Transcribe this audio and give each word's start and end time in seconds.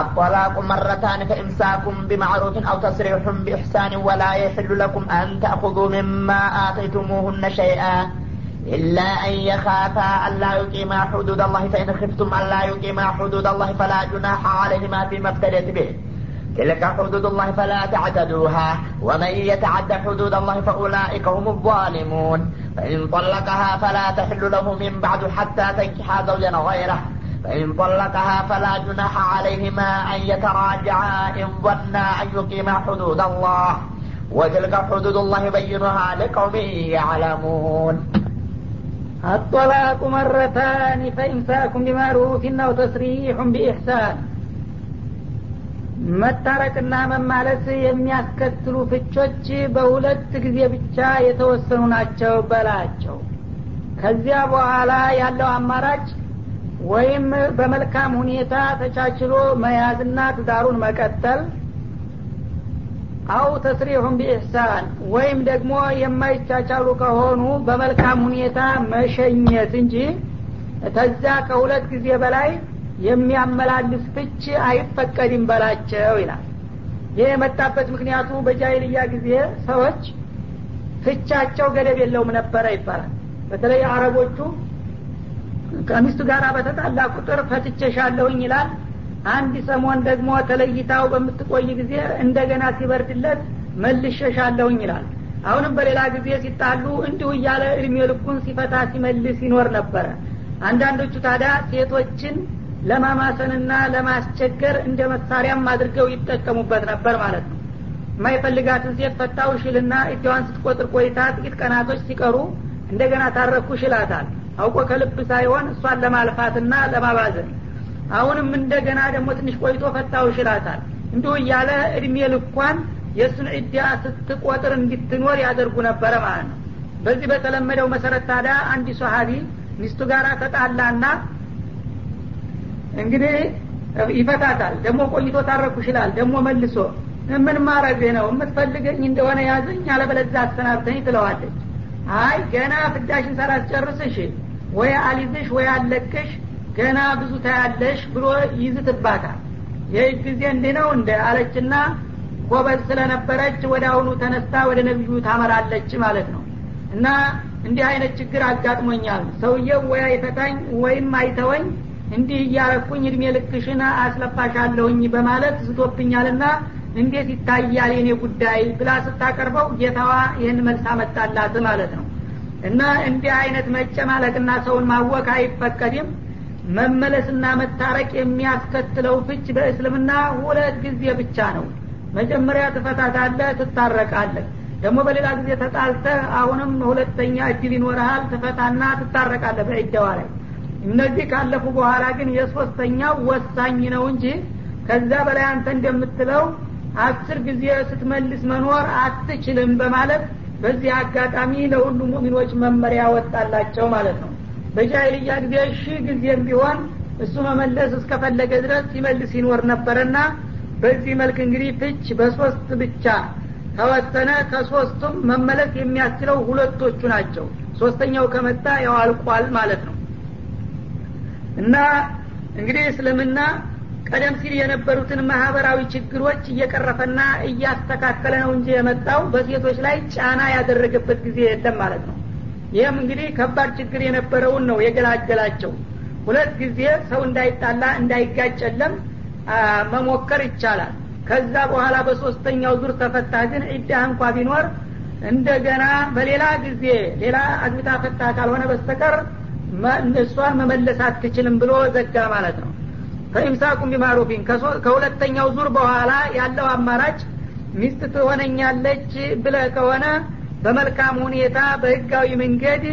الطلاق 0.00 0.58
مرتان 0.58 1.28
فإمساكم 1.28 1.94
بمعروف 2.08 2.56
أو 2.56 2.78
تسريح 2.78 3.28
بإحسان 3.28 3.96
ولا 3.96 4.32
يحل 4.32 4.78
لكم 4.78 5.10
أن 5.10 5.40
تأخذوا 5.40 5.88
مما 5.88 6.40
آتيتموهن 6.70 7.50
شيئا 7.50 8.10
إلا 8.66 9.02
أن 9.02 9.32
يخافا 9.32 10.28
ألا 10.28 10.54
يقيما 10.54 11.00
حدود 11.00 11.40
الله 11.40 11.68
فإن 11.68 11.94
خفتم 11.94 12.34
ألا 12.34 12.64
يقيما 12.64 13.04
حدود 13.04 13.46
الله 13.46 13.72
فلا 13.72 14.04
جناح 14.04 14.46
عليهما 14.46 15.08
فيما 15.08 15.30
افتدت 15.30 15.70
به. 15.74 15.96
تلك 16.56 16.84
حدود 16.84 17.24
الله 17.24 17.52
فلا 17.52 17.86
تعتدوها 17.86 18.78
ومن 19.02 19.26
يتعد 19.26 19.92
حدود 19.92 20.34
الله 20.34 20.60
فأولئك 20.60 21.28
هم 21.28 21.48
الظالمون. 21.48 22.52
فإن 22.76 23.08
طلقها 23.08 23.76
فلا 23.76 24.10
تحل 24.10 24.50
له 24.50 24.74
من 24.74 25.00
بعد 25.00 25.30
حتى 25.30 25.66
تنكح 25.76 26.26
زوجا 26.26 26.50
غيره. 26.50 26.98
فإن 27.43 27.73
طلقها 27.73 28.37
فلا 28.41 28.73
جناح 28.77 29.13
عليهما 29.33 30.15
أن 30.15 30.19
يتراجعا 30.21 31.29
إن 31.41 31.47
ظنا 31.61 32.05
أن 32.21 32.27
يقيما 32.35 32.73
حدود 32.79 33.19
الله 33.21 33.77
وتلك 34.31 34.75
حدود 34.75 35.15
الله 35.15 35.39
يبينها 35.43 36.07
لقوم 36.15 36.55
يعلمون 36.95 37.95
الطلاق 39.25 39.99
مرتان 40.07 41.01
فإمساك 41.11 41.73
بمعروف 41.77 42.43
أو 42.45 42.71
تسريح 42.71 43.35
بإحسان 43.53 44.15
መታረቅና 46.21 46.95
መማለስ 47.11 47.63
የሚያስከትሉ 47.85 48.75
ፍቾች 48.91 49.47
በሁለት 49.75 50.29
ጊዜ 50.43 50.59
ብቻ 50.73 50.97
የተወሰኑ 51.27 51.81
ናቸው 51.93 52.33
በላቸው 52.51 53.17
ከዚያ 54.01 54.37
በኋላ 54.53 54.91
ያለው 55.21 55.47
አማራጭ 55.57 56.05
ወይም 56.90 57.24
በመልካም 57.58 58.12
ሁኔታ 58.20 58.52
ተቻችሎ 58.80 59.32
መያዝና 59.62 60.18
ትዳሩን 60.36 60.78
መቀጠል። 60.82 61.40
አው 63.32 63.50
ተስሪሑን 63.64 64.14
ቢኢሕሳን 64.20 64.84
ወይም 65.12 65.38
ደግሞ 65.48 65.72
የማይቻቻሉ 66.00 66.86
ከሆኑ 67.02 67.42
በመልካም 67.68 68.18
ሁኔታ 68.26 68.58
መሸኘት 68.92 69.74
እንጂ 69.82 69.94
ተዛ 70.96 71.24
ከሁለት 71.48 71.84
ጊዜ 71.92 72.08
በላይ 72.22 72.50
የሚያመላልስ 73.06 74.02
ፍች 74.14 74.42
አይፈቀድም 74.66 75.44
በላቸው 75.50 76.16
ይላል። 76.22 76.42
ይህ 77.16 77.28
የመጣበት 77.30 77.88
ምክንያቱ 77.94 78.30
በጃይልያ 78.46 79.00
ጊዜ 79.14 79.28
ሰዎች 79.66 80.02
ፍቻቸው 81.04 81.68
ገደብ 81.76 81.96
የለውም 82.02 82.30
ነበረ 82.38 82.64
ይባላል። 82.74 83.10
በተለይ 83.50 83.82
አረቦቹ 83.92 84.36
ከሚስቱ 85.88 86.20
ጋር 86.30 86.44
በተጣላ 86.56 86.98
ቁጥር 87.14 87.40
ፈትቸሻለሁኝ 87.50 88.38
ይላል። 88.46 88.68
አንድ 89.32 89.54
ሰሞን 89.68 89.98
ደግሞ 90.08 90.30
ተለይታው 90.48 91.04
በምትቆይ 91.12 91.66
ጊዜ 91.80 91.92
እንደገና 92.24 92.64
ሲበርድለት 92.78 93.42
መልሸሻለሁኝ 93.84 94.78
ይላል። 94.84 95.04
አሁንም 95.44 95.72
በሌላ 95.76 96.00
ጊዜ 96.14 96.28
ሲጣሉ 96.42 96.84
እንዲሁ 97.08 97.28
እያለ 97.36 97.62
እድሜ 97.78 97.96
ልኩን 98.10 98.36
ሲፈታ 98.44 98.74
ሲመልስ 98.90 99.38
ይኖር 99.46 99.68
ነበረ። 99.76 100.06
አንዳንዶቹ 100.68 101.14
ታዲያ 101.24 101.52
ሴቶችን 101.70 102.36
ለማማሰንና 102.90 103.72
ለማስቸገር 103.94 104.76
እንደ 104.86 105.00
መሳሪያም 105.12 105.66
አድርገው 105.72 106.06
ይጠቀሙበት 106.12 106.84
ነበር 106.92 107.16
ማለት 107.22 107.44
ነው። 107.50 107.58
የማይፈልጋትን 108.16 108.94
ሴት 108.98 109.14
ፈታው 109.20 109.50
ሽልና 109.62 109.94
እጇን 110.12 110.42
ስትቆጥር 110.48 110.86
ቆይታ 110.94 111.18
ጥቂት 111.36 111.54
ቀናቶች 111.60 112.00
ሲቀሩ 112.08 112.36
እንደገና 112.92 113.24
ታረኩ 113.36 113.68
ሽላታል 113.82 114.26
አውቆ 114.58 114.78
ከልብ 114.88 115.18
ሳይሆን 115.30 115.66
እሷን 115.72 116.00
ለማልፋትና 116.02 116.72
ለማባዘን። 116.92 117.48
አሁንም 118.16 118.48
እንደገና 118.58 119.00
ደግሞ 119.14 119.28
ትንሽ 119.38 119.54
ቆይቶ 119.62 119.84
ፈታው 119.94 120.26
ሽላታል 120.36 120.80
እንዲሁ 121.14 121.32
እያለ 121.40 121.70
እድሜ 121.96 122.16
ልኳን 122.34 122.76
የእሱን 123.18 123.48
ዕዳ 123.56 123.76
ስትቆጥር 124.02 124.72
እንድትኖር 124.78 125.38
ያደርጉ 125.44 125.76
ነበረ 125.88 126.12
ማለት 126.24 126.46
ነው። 126.50 126.58
በዚህ 127.04 127.26
በተለመደው 127.32 127.86
መሰረት 127.94 128.24
ታዲያ 128.30 128.54
አንድ 128.72 128.88
ሶሀቢ 129.00 129.30
ሚስቱ 129.80 130.00
ጋር 130.10 130.26
ተጣላና 130.42 131.04
እንግዲህ 133.02 133.34
ይፈታታል። 134.18 134.74
ደግሞ 134.84 135.00
ቆይቶ 135.14 135.36
ታረኩ 135.48 135.76
ይችላል። 135.82 136.10
ደግሞ 136.18 136.34
መልሶ 136.46 136.76
ምን 137.40 137.58
ማረግ 137.66 138.00
ነው? 138.16 138.26
የምትፈልገኝ 138.32 139.00
እንደሆነ 139.08 139.40
ያዘኝ 139.48 139.84
አለበለዛ 139.94 140.34
አሰናብተኝ 140.44 140.96
ትለዋለች። 141.06 141.56
አይ 142.20 142.38
ገና 142.52 142.74
ፍዳሽን 142.94 143.34
ሳላስጨርስሽ 143.38 144.16
ወይ 144.72 144.92
አሊዝሽ 145.02 145.48
ወይ 145.56 145.66
አለቅሽ 145.72 146.30
ገና 146.76 146.98
ብዙ 147.20 147.32
ታያለሽ 147.44 148.00
ብሎ 148.14 148.26
ይዝትባታል። 148.60 149.38
ይህ 149.94 150.10
ጊዜ 150.24 150.42
እንዲህ 150.54 150.72
ነው 150.78 150.88
እንደ 150.96 151.10
አለችና 151.28 151.74
ጎበዝ 152.50 152.80
ስለነበረች 152.88 153.60
ወደ 153.72 153.84
አሁኑ 153.90 154.08
ተነስታ 154.22 154.54
ወደ 154.70 154.80
ነቢዩ 154.88 155.18
ታመራለች 155.26 155.90
ማለት 156.04 156.28
ነው። 156.34 156.42
እና 156.94 157.06
እንዲህ 157.66 157.84
አይነት 157.90 158.12
ችግር 158.20 158.42
አጋጥሞኛል። 158.48 159.24
ሰውየው 159.42 159.82
ወይ 159.92 160.02
አይፈታኝ 160.06 160.54
ወይም 160.82 161.10
አይተወኝ 161.20 161.64
እንዲህ 162.16 162.40
እያረኩኝ 162.46 163.02
እድሜ 163.10 163.22
ልክሽን 163.36 163.80
አስለፋሻለሁኝ 164.02 165.00
በማለት 165.14 165.56
ዝቶብኛልና 165.66 166.44
እንዴት 166.94 167.28
ይታያል 167.34 167.92
የኔ 167.96 168.08
ጉዳይ 168.22 168.62
ብላ 168.78 168.90
ስታቀርበው 169.04 169.68
ጌታዋ 169.78 170.10
ይህን 170.40 170.58
መልስ 170.66 170.84
አመጣላት 170.92 171.54
ማለት 171.66 171.92
ነው 171.98 172.04
እና 172.68 172.80
እንዲህ 173.08 173.32
አይነት 173.38 173.66
መጨማለቅና 173.76 174.50
ሰውን 174.66 174.84
ማወቅ 174.90 175.26
አይፈቀድም። 175.34 176.08
መመለስና 176.76 177.44
መታረቅ 177.60 178.10
የሚያስከትለው 178.18 179.16
ፍች 179.28 179.46
በእስልምና 179.56 180.10
ሁለት 180.40 180.76
ጊዜ 180.84 181.04
ብቻ 181.20 181.46
ነው። 181.56 181.64
መጀመሪያ 182.18 182.64
ትፈታታለህ 182.74 183.48
ትታረቃለህ። 183.60 184.46
ደግሞ 184.82 184.98
በሌላ 185.06 185.28
ጊዜ 185.38 185.50
ተጣልተህ 185.62 186.20
አሁንም 186.38 186.70
ሁለተኛ 186.88 187.36
እድል 187.52 187.72
ይኖርሃል 187.76 188.22
ትፈታና 188.32 188.82
ትታረቃለህ 189.00 189.66
በእጃዋ 189.68 190.06
ላይ። 190.18 190.28
እነዚህ 190.86 191.24
ካለፉ 191.32 191.64
በኋላ 191.76 192.04
ግን 192.18 192.28
የሶስተኛው 192.36 193.16
ወሳኝ 193.28 193.80
ነው 193.94 194.04
እንጂ 194.12 194.24
ከዛ 194.86 195.10
በላይ 195.26 195.46
አንተ 195.50 195.66
እንደምትለው 195.76 196.44
አስር 197.02 197.38
ጊዜ 197.44 197.64
ስትመልስ 197.90 198.42
መኖር 198.50 198.86
አትችልም 199.02 199.70
በማለት 199.80 200.24
በዚህ 200.62 200.90
አጋጣሚ 200.98 201.52
ለሁሉ 201.72 202.00
ሙሚኖች 202.12 202.50
መመሪያ 202.62 203.02
ወጣላቸው 203.14 203.86
ማለት 203.94 204.18
ነው። 204.24 204.30
በጃይልያ 204.74 205.32
ጊዜ 205.44 205.54
ሺህ 205.78 205.98
ጊዜም 206.08 206.42
ቢሆን 206.48 206.78
እሱ 207.24 207.34
መመለስ 207.48 207.90
እስከፈለገ 207.98 208.52
ድረስ 208.64 208.84
ሲመልስ 208.92 209.32
ይኖር 209.38 209.60
ነበረና 209.72 210.18
በዚህ 210.82 211.14
መልክ 211.20 211.36
እንግዲህ 211.44 211.70
ፍች 211.80 212.06
በሶስት 212.18 212.68
ብቻ 212.80 213.04
ተወሰነ 213.76 214.30
ከሶስቱም 214.50 215.14
መመለስ 215.28 215.72
የሚያስችለው 215.80 216.38
ሁለቶቹ 216.48 217.00
ናቸው። 217.12 217.44
ሶስተኛው 217.80 218.24
ከመጣ 218.32 218.64
ያው 218.84 218.94
አልቋል 219.02 219.46
ማለት 219.56 219.82
ነው። 219.88 219.94
እና 221.62 221.76
እንግዲህ 222.54 222.84
እስልምና 222.90 223.38
ቀደም 224.12 224.34
ሲል 224.40 224.54
የነበሩትን 224.56 225.20
ማህበራዊ 225.28 225.78
ችግሮች 225.92 226.42
እየቀረፈና 226.52 227.20
እያስተካከለ 227.48 228.34
ነው 228.42 228.50
እንጂ 228.56 228.68
የመጣው 228.74 229.20
በሴቶች 229.32 229.78
ላይ 229.86 229.96
ጫና 230.14 230.40
ያደረገበት 230.54 231.20
ጊዜ 231.26 231.38
የለም 231.46 231.76
ማለት 231.82 232.02
ነው። 232.08 232.16
ይህም 232.72 232.96
እንግዲህ 233.02 233.28
ከባድ 233.38 233.70
ችግር 233.78 234.02
የነበረውን 234.06 234.64
ነው 234.70 234.78
የገላገላቸው። 234.84 235.72
ሁለት 236.26 236.50
ጊዜ 236.60 236.80
ሰው 237.10 237.20
እንዳይጣላ 237.28 237.84
እንዳይጋጨለም 238.00 238.92
መሞከር 239.92 240.42
ይቻላል። 240.46 240.92
ከዛ 241.28 241.54
በኋላ 241.72 241.96
በሶስተኛው 242.06 242.74
ዙር 242.80 242.92
ተፈታ 243.00 243.34
ግን 243.50 243.64
ኢዳህ 243.74 244.04
እንኳ 244.08 244.30
ቢኖር 244.36 244.64
እንደገና 245.30 245.84
በሌላ 246.14 246.44
ጊዜ 246.64 246.84
ሌላ 247.20 247.36
አግብታ 247.64 247.90
ፈታ 248.04 248.30
ካልሆነ 248.38 248.62
በስተቀር 248.70 249.16
እሷን 250.22 250.56
መመለስ 250.60 251.00
አትችልም 251.06 251.56
ብሎ 251.62 251.72
ዘጋ 251.94 252.24
ማለት 252.34 252.56
ነው 252.62 252.70
ፈኢምሳኩም 253.34 253.90
ቢማሩፊን 253.92 254.42
ከሁለተኛው 254.84 255.48
ዙር 255.56 255.68
በኋላ 255.76 256.10
ያለው 256.38 256.66
አማራጭ 256.72 257.20
ሚስት 257.74 258.02
ትሆነኛለች 258.14 259.12
ብለ 259.44 259.56
ከሆነ 259.76 260.04
በመልካም 260.64 261.16
ሁኔታ 261.24 261.58
በህጋዊ 261.82 262.28
መንገድ 262.42 262.84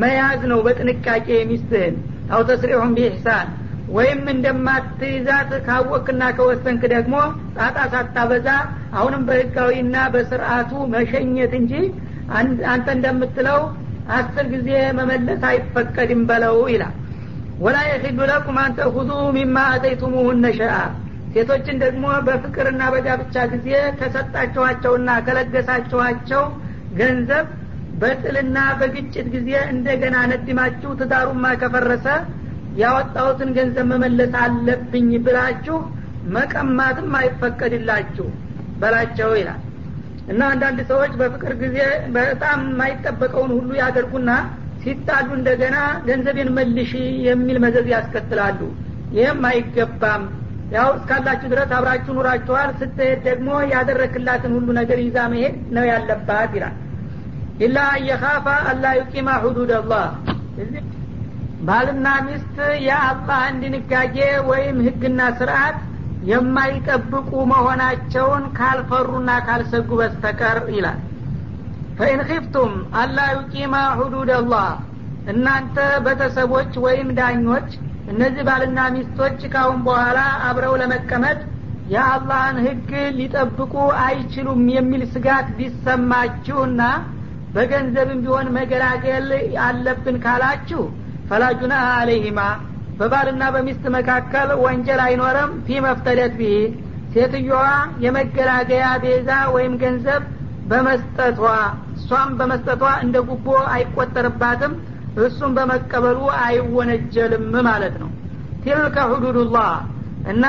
መያዝ 0.00 0.40
ነው 0.52 0.58
በጥንቃቄ 0.66 1.28
ሚስትህን። 1.50 1.94
አው 2.34 2.42
ተስሪሑን 2.48 2.94
ቢኢሕሳን። 2.96 3.48
ወይም 3.96 4.22
እንደማትይዛት 4.32 5.50
ካወቅና 5.66 6.22
ከወሰንክ 6.36 6.82
ደግሞ 6.94 7.16
ጣጣ 7.58 7.76
ሳታበዛ 7.92 8.48
አሁንም 8.96 9.22
በህጋዊና 9.28 9.96
በስርአቱ 10.14 10.72
መሸኘት 10.94 11.52
እንጂ 11.60 11.72
አንተ 12.72 12.86
እንደምትለው 12.96 13.60
አስር 14.16 14.46
ጊዜ 14.54 14.68
መመለስ 14.98 15.42
አይፈቀድም 15.50 16.22
በለው 16.28 16.56
ይላል 16.72 16.94
ወላ 17.58 17.76
የሒሉ 17.86 18.18
ለኩም 18.30 18.56
አን 18.62 18.72
ተእኹዙ 18.78 19.10
ሚማ 19.36 19.58
አተይቱሙሁነ 19.74 20.46
ሸአ 20.58 20.74
ሴቶችን 21.34 21.76
ደግሞ 21.84 22.04
በፍቅርና 22.26 22.82
በጋብቻ 22.94 23.44
ጊዜ 23.52 23.68
ከሰጣችኋቸውና 23.98 25.08
ከለገሳችኋቸው 25.26 26.42
ገንዘብ 26.98 27.46
በጥልና 28.00 28.58
በግጭት 28.80 29.26
ጊዜ 29.34 29.50
እንደገና 29.72 30.16
ነድማችሁ 30.32 30.90
ትዳሩማ 31.00 31.44
ከፈረሰ 31.62 32.06
ያወጣሁትን 32.80 33.50
ገንዘብ 33.58 33.86
መመለስ 33.92 34.34
አለብኝ 34.42 35.08
ብላችሁ 35.26 35.78
መቀማትም 36.34 37.10
አይፈቀድላችሁ 37.20 38.26
በላቸው 38.80 39.30
ይላል። 39.40 39.60
እና 40.28 40.40
አንዳንድ 40.52 40.78
ሰዎች 40.90 41.12
በፍቅር 41.20 41.52
ጊዜ 41.60 41.78
በጣም 42.16 42.60
የማይጠበቀውን 42.66 43.52
ሁሉ 43.58 43.70
ያደርጉና 43.80 44.30
ሲጣሉ 44.86 45.28
እንደገና 45.36 45.76
ገንዘቤን 46.08 46.50
መልሽ 46.56 46.90
የሚል 47.26 47.56
መዘዝ 47.64 47.86
ያስከትላሉ። 47.92 48.60
ይህም 49.16 49.40
አይገባም። 49.50 50.24
ያው 50.74 50.88
እስካላችሁ 50.96 51.48
ድረስ 51.52 51.70
አብራችሁ 51.76 52.12
ኑራችኋል። 52.16 52.70
ስትሄድ 52.80 53.20
ደግሞ 53.28 53.48
ያደረክላትን 53.72 54.52
ሁሉ 54.56 54.68
ነገር 54.78 54.98
ይዛ 55.04 55.18
መሄድ 55.32 55.56
ነው 55.76 55.84
ያለባት 55.90 56.52
ይላል። 56.56 56.76
ኢላ 57.60 57.76
አየኻፋ 57.92 58.46
አላ 58.70 58.86
ዩቂማ 58.98 59.28
ሁዱድ 59.44 59.70
ባልና 61.66 62.06
ሚስት 62.26 62.56
የአላህን 62.86 63.54
ድንጋጌ 63.62 64.16
ወይም 64.50 64.76
ህግና 64.86 65.20
ስርዓት 65.38 65.78
የማይጠብቁ 66.30 67.30
መሆናቸውን 67.52 68.44
ካልፈሩና 68.58 69.30
ካልሰጉ 69.46 69.88
በስተቀር 70.00 70.58
ይላል 70.76 70.98
ፈኢን 71.98 72.20
ኺፍቱም 72.28 72.72
አላ 73.00 73.18
ዩቂማ 73.34 73.74
ሁዱድ 73.98 74.30
አላህ። 74.36 74.68
እናንተ 75.32 75.76
ቤተሰቦች 76.06 76.72
ወይም 76.84 77.08
ዳኞች 77.18 77.68
እነዚህ 78.12 78.42
ባልና 78.48 78.80
ሚስቶች 78.96 79.38
ካሁን 79.54 79.78
በኋላ 79.86 80.18
አብረው 80.48 80.74
ለመቀመጥ 80.82 81.38
የአላህን 81.92 82.56
ህግ 82.66 82.90
ሊጠብቁ 83.18 83.72
አይችሉም 84.04 84.62
የሚል 84.74 85.02
ስጋት 85.14 85.48
ቢሰማችሁና 85.58 86.82
በገንዘብም 87.54 88.22
ቢሆን 88.24 88.48
መገላገል 88.56 89.28
አለብን 89.66 90.16
ካላችሁ 90.24 90.82
ፈላጁና 91.28 91.74
አለይሂማ 91.94 92.40
በባልና 92.98 93.44
በሚስት 93.54 93.84
መካከል 93.96 94.48
ወንጀል 94.64 95.00
አይኖርም። 95.06 95.52
ፊ 95.66 95.80
መፍተደት 95.86 96.34
ቢህ 96.40 96.60
ሴትዮዋ 97.14 97.64
የመገላገያ 98.04 98.86
ቤዛ 99.04 99.30
ወይም 99.54 99.74
ገንዘብ 99.82 100.22
በመስጠቷ 100.66 101.40
እሷም 101.94 102.30
በመስጠቷ 102.38 102.84
እንደ 103.04 103.16
ጉቦ 103.28 103.46
አይቆጠርባትም 103.74 104.72
እሱም 105.20 105.52
በመቀበሉ 105.56 106.18
አይወነጀልም 106.42 107.52
ማለት 107.68 107.94
ነው። 108.02 108.10
ቲልከ 108.62 108.96
ሁዱዱላህ 109.12 109.70
እና 110.24 110.44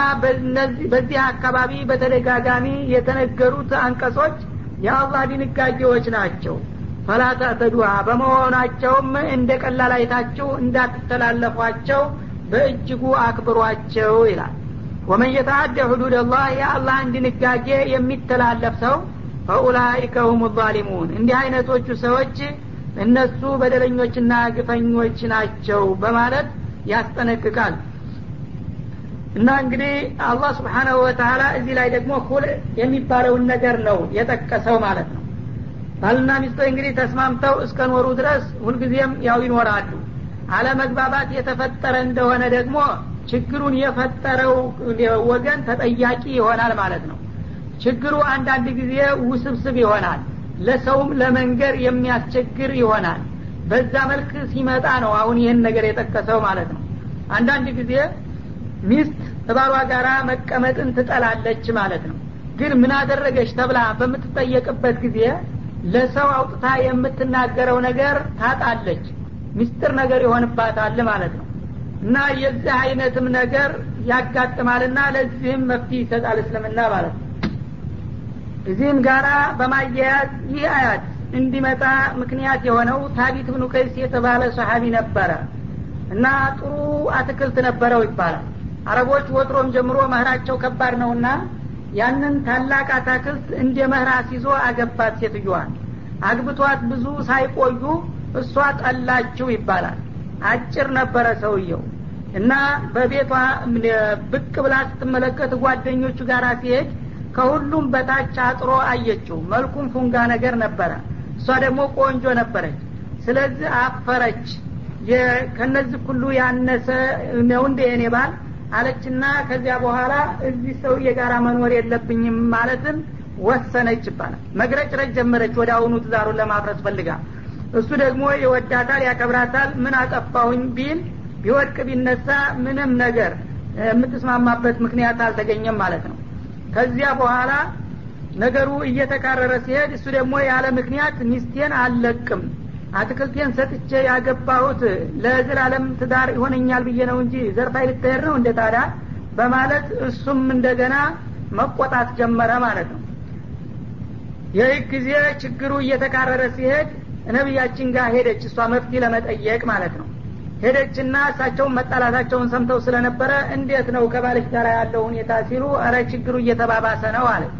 በዚህ 0.91 1.19
አካባቢ 1.27 1.71
በተደጋጋሚ 1.89 2.65
የተነገሩት 2.93 3.71
አንቀጾች 3.81 4.37
የአላህ 4.79 5.21
ድንጋጌዎች 5.31 6.05
ናቸው። 6.15 6.55
ፈላ 7.07 7.23
ተዕተዱሃ 7.39 7.89
በመሆናቸውም 8.07 9.11
እንደ 9.35 9.51
ቀላል 9.63 9.93
እንዳትተላለፏቸው 10.61 12.01
በእጅጉ 12.49 13.03
አክብሯቸው 13.23 14.15
ይላል። 14.29 14.53
ወመን 15.07 15.31
የተአደ 15.35 15.77
ሁዱድ 15.91 16.13
አላህ 16.21 16.45
የአላህን 16.57 17.11
ድንጋጌ 17.15 17.67
የሚተላለፍ 17.93 18.75
ሰው 18.83 18.95
ፈኡላይከ 19.47 20.15
ሁም 20.29 20.41
ዛሊሙን። 20.57 21.09
እንዲህ 21.17 21.35
አይነቶቹ 21.39 21.87
ሰዎች 22.03 22.37
እነሱ 23.03 23.41
በደለኞችና 23.61 24.33
ግፈኞች 24.55 25.19
ናቸው 25.33 25.83
በማለት 26.01 26.47
ያስጠነቅቃል። 26.91 27.75
እና 29.37 29.49
እንግዲህ 29.63 29.93
አላህ 30.27 30.51
ስብሓናሁ 30.57 30.97
ወተላ 31.03 31.41
እዚህ 31.57 31.73
ላይ 31.79 31.87
ደግሞ 31.95 32.13
ሁል 32.27 32.45
የሚባለውን 32.79 33.43
ነገር 33.51 33.75
ነው 33.87 33.99
የጠቀሰው 34.17 34.77
ማለት 34.85 35.09
ነው። 35.15 35.23
ባልና 36.01 36.31
ሚስቶች 36.41 36.67
እንግዲህ 36.71 36.91
ተስማምተው 36.99 37.55
እስከ 37.65 37.87
ኖሩ 37.91 38.07
ድረስ 38.19 38.43
ሁልጊዜም 38.65 39.13
ያው 39.27 39.39
ይኖራሉ። 39.45 39.91
አለመግባባት 40.57 41.29
የተፈጠረ 41.37 41.95
እንደሆነ 42.07 42.43
ደግሞ 42.55 42.77
ችግሩን 43.31 43.73
የፈጠረው 43.79 44.53
ወገን 45.29 45.59
ተጠያቂ 45.67 46.23
ይሆናል 46.37 46.73
ማለት 46.81 47.03
ነው 47.09 47.17
ችግሩ 47.83 48.15
አንዳንድ 48.31 48.67
ጊዜ 48.79 48.95
ውስብስብ 49.29 49.75
ይሆናል። 49.81 50.21
ለሰውም 50.67 51.09
ለመንገር 51.19 51.73
የሚያስቸግር 51.83 52.71
ይሆናል። 52.79 53.19
በዛ 53.69 53.93
መልክ 54.11 54.31
ሲመጣ 54.51 54.85
ነው 55.03 55.11
አሁን 55.19 55.37
ይህን 55.41 55.59
ነገር 55.67 55.85
የጠቀሰው 55.87 56.39
ማለት 56.45 56.69
ነው። 56.75 56.81
አንዳንድ 57.37 57.67
ጊዜ 57.79 57.93
ሚስት 58.89 59.19
እባሏ 59.51 59.73
ጋራ 59.91 60.07
መቀመጥን 60.29 60.89
ትጠላለች 60.97 61.65
ማለት 61.79 62.03
ነው። 62.09 62.17
ግን 62.57 62.71
ምን 62.81 62.91
አደረገች 62.99 63.49
ተብላ 63.57 63.79
በምትጠየቅበት 63.99 64.97
ጊዜ 65.05 65.19
ለሰው 65.93 66.29
አውጥታ 66.37 66.65
የምትናገረው 66.85 67.77
ነገር 67.87 68.15
ታጣለች። 68.39 69.03
ሚስጥር 69.57 69.91
ነገር 69.99 70.21
ይሆንባታል 70.25 70.97
ማለት 71.09 71.33
ነው። 71.39 71.45
እና 72.01 72.17
የዚህ 72.41 72.73
አይነትም 72.81 73.27
ነገር 73.37 73.69
ያጋጥማልና 74.09 74.99
ለዚህም 75.15 75.63
መፍትሄ 75.71 75.99
ይሰጣል 76.03 76.37
እስልምና 76.43 76.79
ማለት 76.93 77.15
ነው 77.15 77.26
እዚህም 78.67 78.97
ጋራ 79.05 79.27
በማያያዝ 79.59 80.31
ይህ 80.51 80.65
አያት 80.73 81.03
እንዲመጣ 81.33 81.83
ምክንያት 82.21 82.61
የሆነው 82.67 82.99
ታቢት 83.15 83.47
ብኑ 83.53 83.63
ቀይስ 83.73 83.95
የተባለ 84.01 84.43
ሰሀቢ 84.57 84.83
ነበረ 84.97 85.31
እና 86.09 86.25
ጥሩ 86.59 86.73
አትክልት 87.17 87.57
ነበረው 87.67 88.01
ይባላል። 88.07 88.45
አረቦች 88.85 89.25
ወትሮም 89.35 89.71
ጀምሮ 89.75 89.97
መህራቸው 90.13 90.55
ከባድ 90.61 90.93
ነውና 91.01 91.27
ያንን 91.91 92.35
ታላቅ 92.45 92.87
አታክልት 92.97 93.47
እንደ 93.63 93.77
መህራስ 93.93 94.27
ይዞ 94.35 94.47
አገባት 94.67 95.15
ሴትዮዋን። 95.21 95.69
አግብቷት 96.21 96.79
ብዙ 96.91 97.05
ሳይቆዩ 97.27 97.81
እሷ 98.35 98.53
ጠላችው 98.81 99.47
ይባላል። 99.55 99.97
አጭር 100.41 100.87
ነበረ 100.97 101.27
ሰውየው 101.43 101.83
እና 102.33 102.53
በቤቷ 102.93 103.31
ብቅ 104.31 104.53
ብላ 104.65 104.75
ስትመለከት 104.89 105.51
ጓደኞቹ 105.61 106.19
ጋር 106.31 106.45
ሲሄድ 106.61 106.89
ከሁሉም 107.37 107.85
በታች 107.93 108.35
አጥሮ 108.45 108.69
አየችው። 108.91 109.37
መልኩም 109.51 109.85
ፉንጋ 109.93 110.15
ነገር 110.31 110.53
ነበረ። 110.63 110.91
እሷ 111.37 111.47
ደግሞ 111.63 111.79
ቆንጆ 111.97 112.25
ነበረች። 112.39 112.77
ስለዚህ 113.25 113.69
አፈረች። 113.81 114.45
ከነዚህ 115.57 115.99
ሁሉ 116.07 116.23
ያነሰ 116.37 116.87
ነው 117.49 117.63
እንደ 117.69 117.79
የኔ 117.87 118.03
ባል 118.13 118.31
አለችና 118.77 119.23
ከዚያ 119.49 119.75
በኋላ 119.83 120.13
እዚህ 120.47 120.73
ሰውዬ 120.81 121.07
ጋር 121.19 121.33
መኖር 121.45 121.71
የለብኝም 121.75 122.37
ማለትን 122.53 122.97
ወሰነች 123.41 124.05
ይባላል። 124.09 124.41
መግረጭረጭ 124.61 125.09
ጀመረች 125.17 125.53
ወደ 125.61 125.71
አሁኑ 125.77 125.93
ትዛሩን 126.05 126.39
ለማፍረስ 126.39 126.79
ፈልጋ። 126.85 127.09
እሱ 127.73 127.89
ደግሞ 128.03 128.23
ይወዳታል 128.43 129.01
ያከብራታል። 129.07 129.69
ምን 129.83 129.95
አጠፋሁኝ 130.01 130.63
ቢል 130.77 130.99
ቢወድቅ 131.43 131.77
ቢነሳ 131.89 132.27
ምንም 132.63 132.91
ነገር 133.03 133.33
የምትስማማበት 133.87 134.77
ምክንያት 134.85 135.19
አልተገኘም 135.25 135.77
ማለት 135.83 136.05
ነው 136.09 136.17
ከዚያ 136.75 137.09
በኋላ 137.19 137.51
ነገሩ 138.41 138.69
እየተካረረ 138.89 139.53
ሲሄድ 139.65 139.91
እሱ 139.97 140.05
ደግሞ 140.15 140.33
ያለ 140.47 140.65
ምክንያት 140.77 141.17
ሚስቴን 141.29 141.73
አልለቅም 141.81 142.41
አትክልቴን 142.99 143.49
ሰጥቼ 143.57 143.91
ያገባሁት 144.07 144.81
ለዘላለም 145.23 145.85
ትዳር 145.99 146.29
ይሆነኛል 146.35 146.83
ብዬ 146.87 146.99
ነው 147.09 147.17
እንጂ 147.23 147.35
ዘርፋይ 147.57 147.85
ልትሄድ 147.89 148.21
ነው 148.27 148.35
እንደ 148.39 148.49
ታዳ 148.59 148.77
በማለት 149.39 149.87
እሱም 150.07 150.39
እንደገና 150.55 150.95
መቆጣት 151.57 152.09
ጀመረ 152.19 152.51
ማለት 152.65 152.87
ነው። 152.93 153.01
ይህ 154.57 154.77
ጊዜ 154.91 155.09
ችግሩ 155.41 155.71
እየተካረረ 155.83 156.43
ሲሄድ 156.55 156.89
ነቢያችን 157.35 157.87
ጋር 157.95 158.07
ሄደች 158.15 158.41
እሷ 158.49 158.67
መፍትሄ 158.73 158.99
ለመጠየቅ 159.03 159.61
ማለት 159.71 159.93
ነው 159.99 160.07
ሄደችና 160.61 161.15
እሳቸውን 161.31 161.75
መጣላታቸውን 161.77 162.47
ሰምተው 162.53 162.79
ስለነበረ 162.85 163.31
እንዴት 163.55 163.87
ነው 163.95 164.03
ከባለች 164.13 164.47
ጋር 164.53 164.67
ያለው 164.73 165.01
ሁኔታ 165.07 165.31
ሲሉ 165.49 165.63
እረ 165.85 165.95
ችግሩ 166.11 166.35
እየተባባሰ 166.43 167.03
ነው 167.17 167.25
አለች 167.33 167.53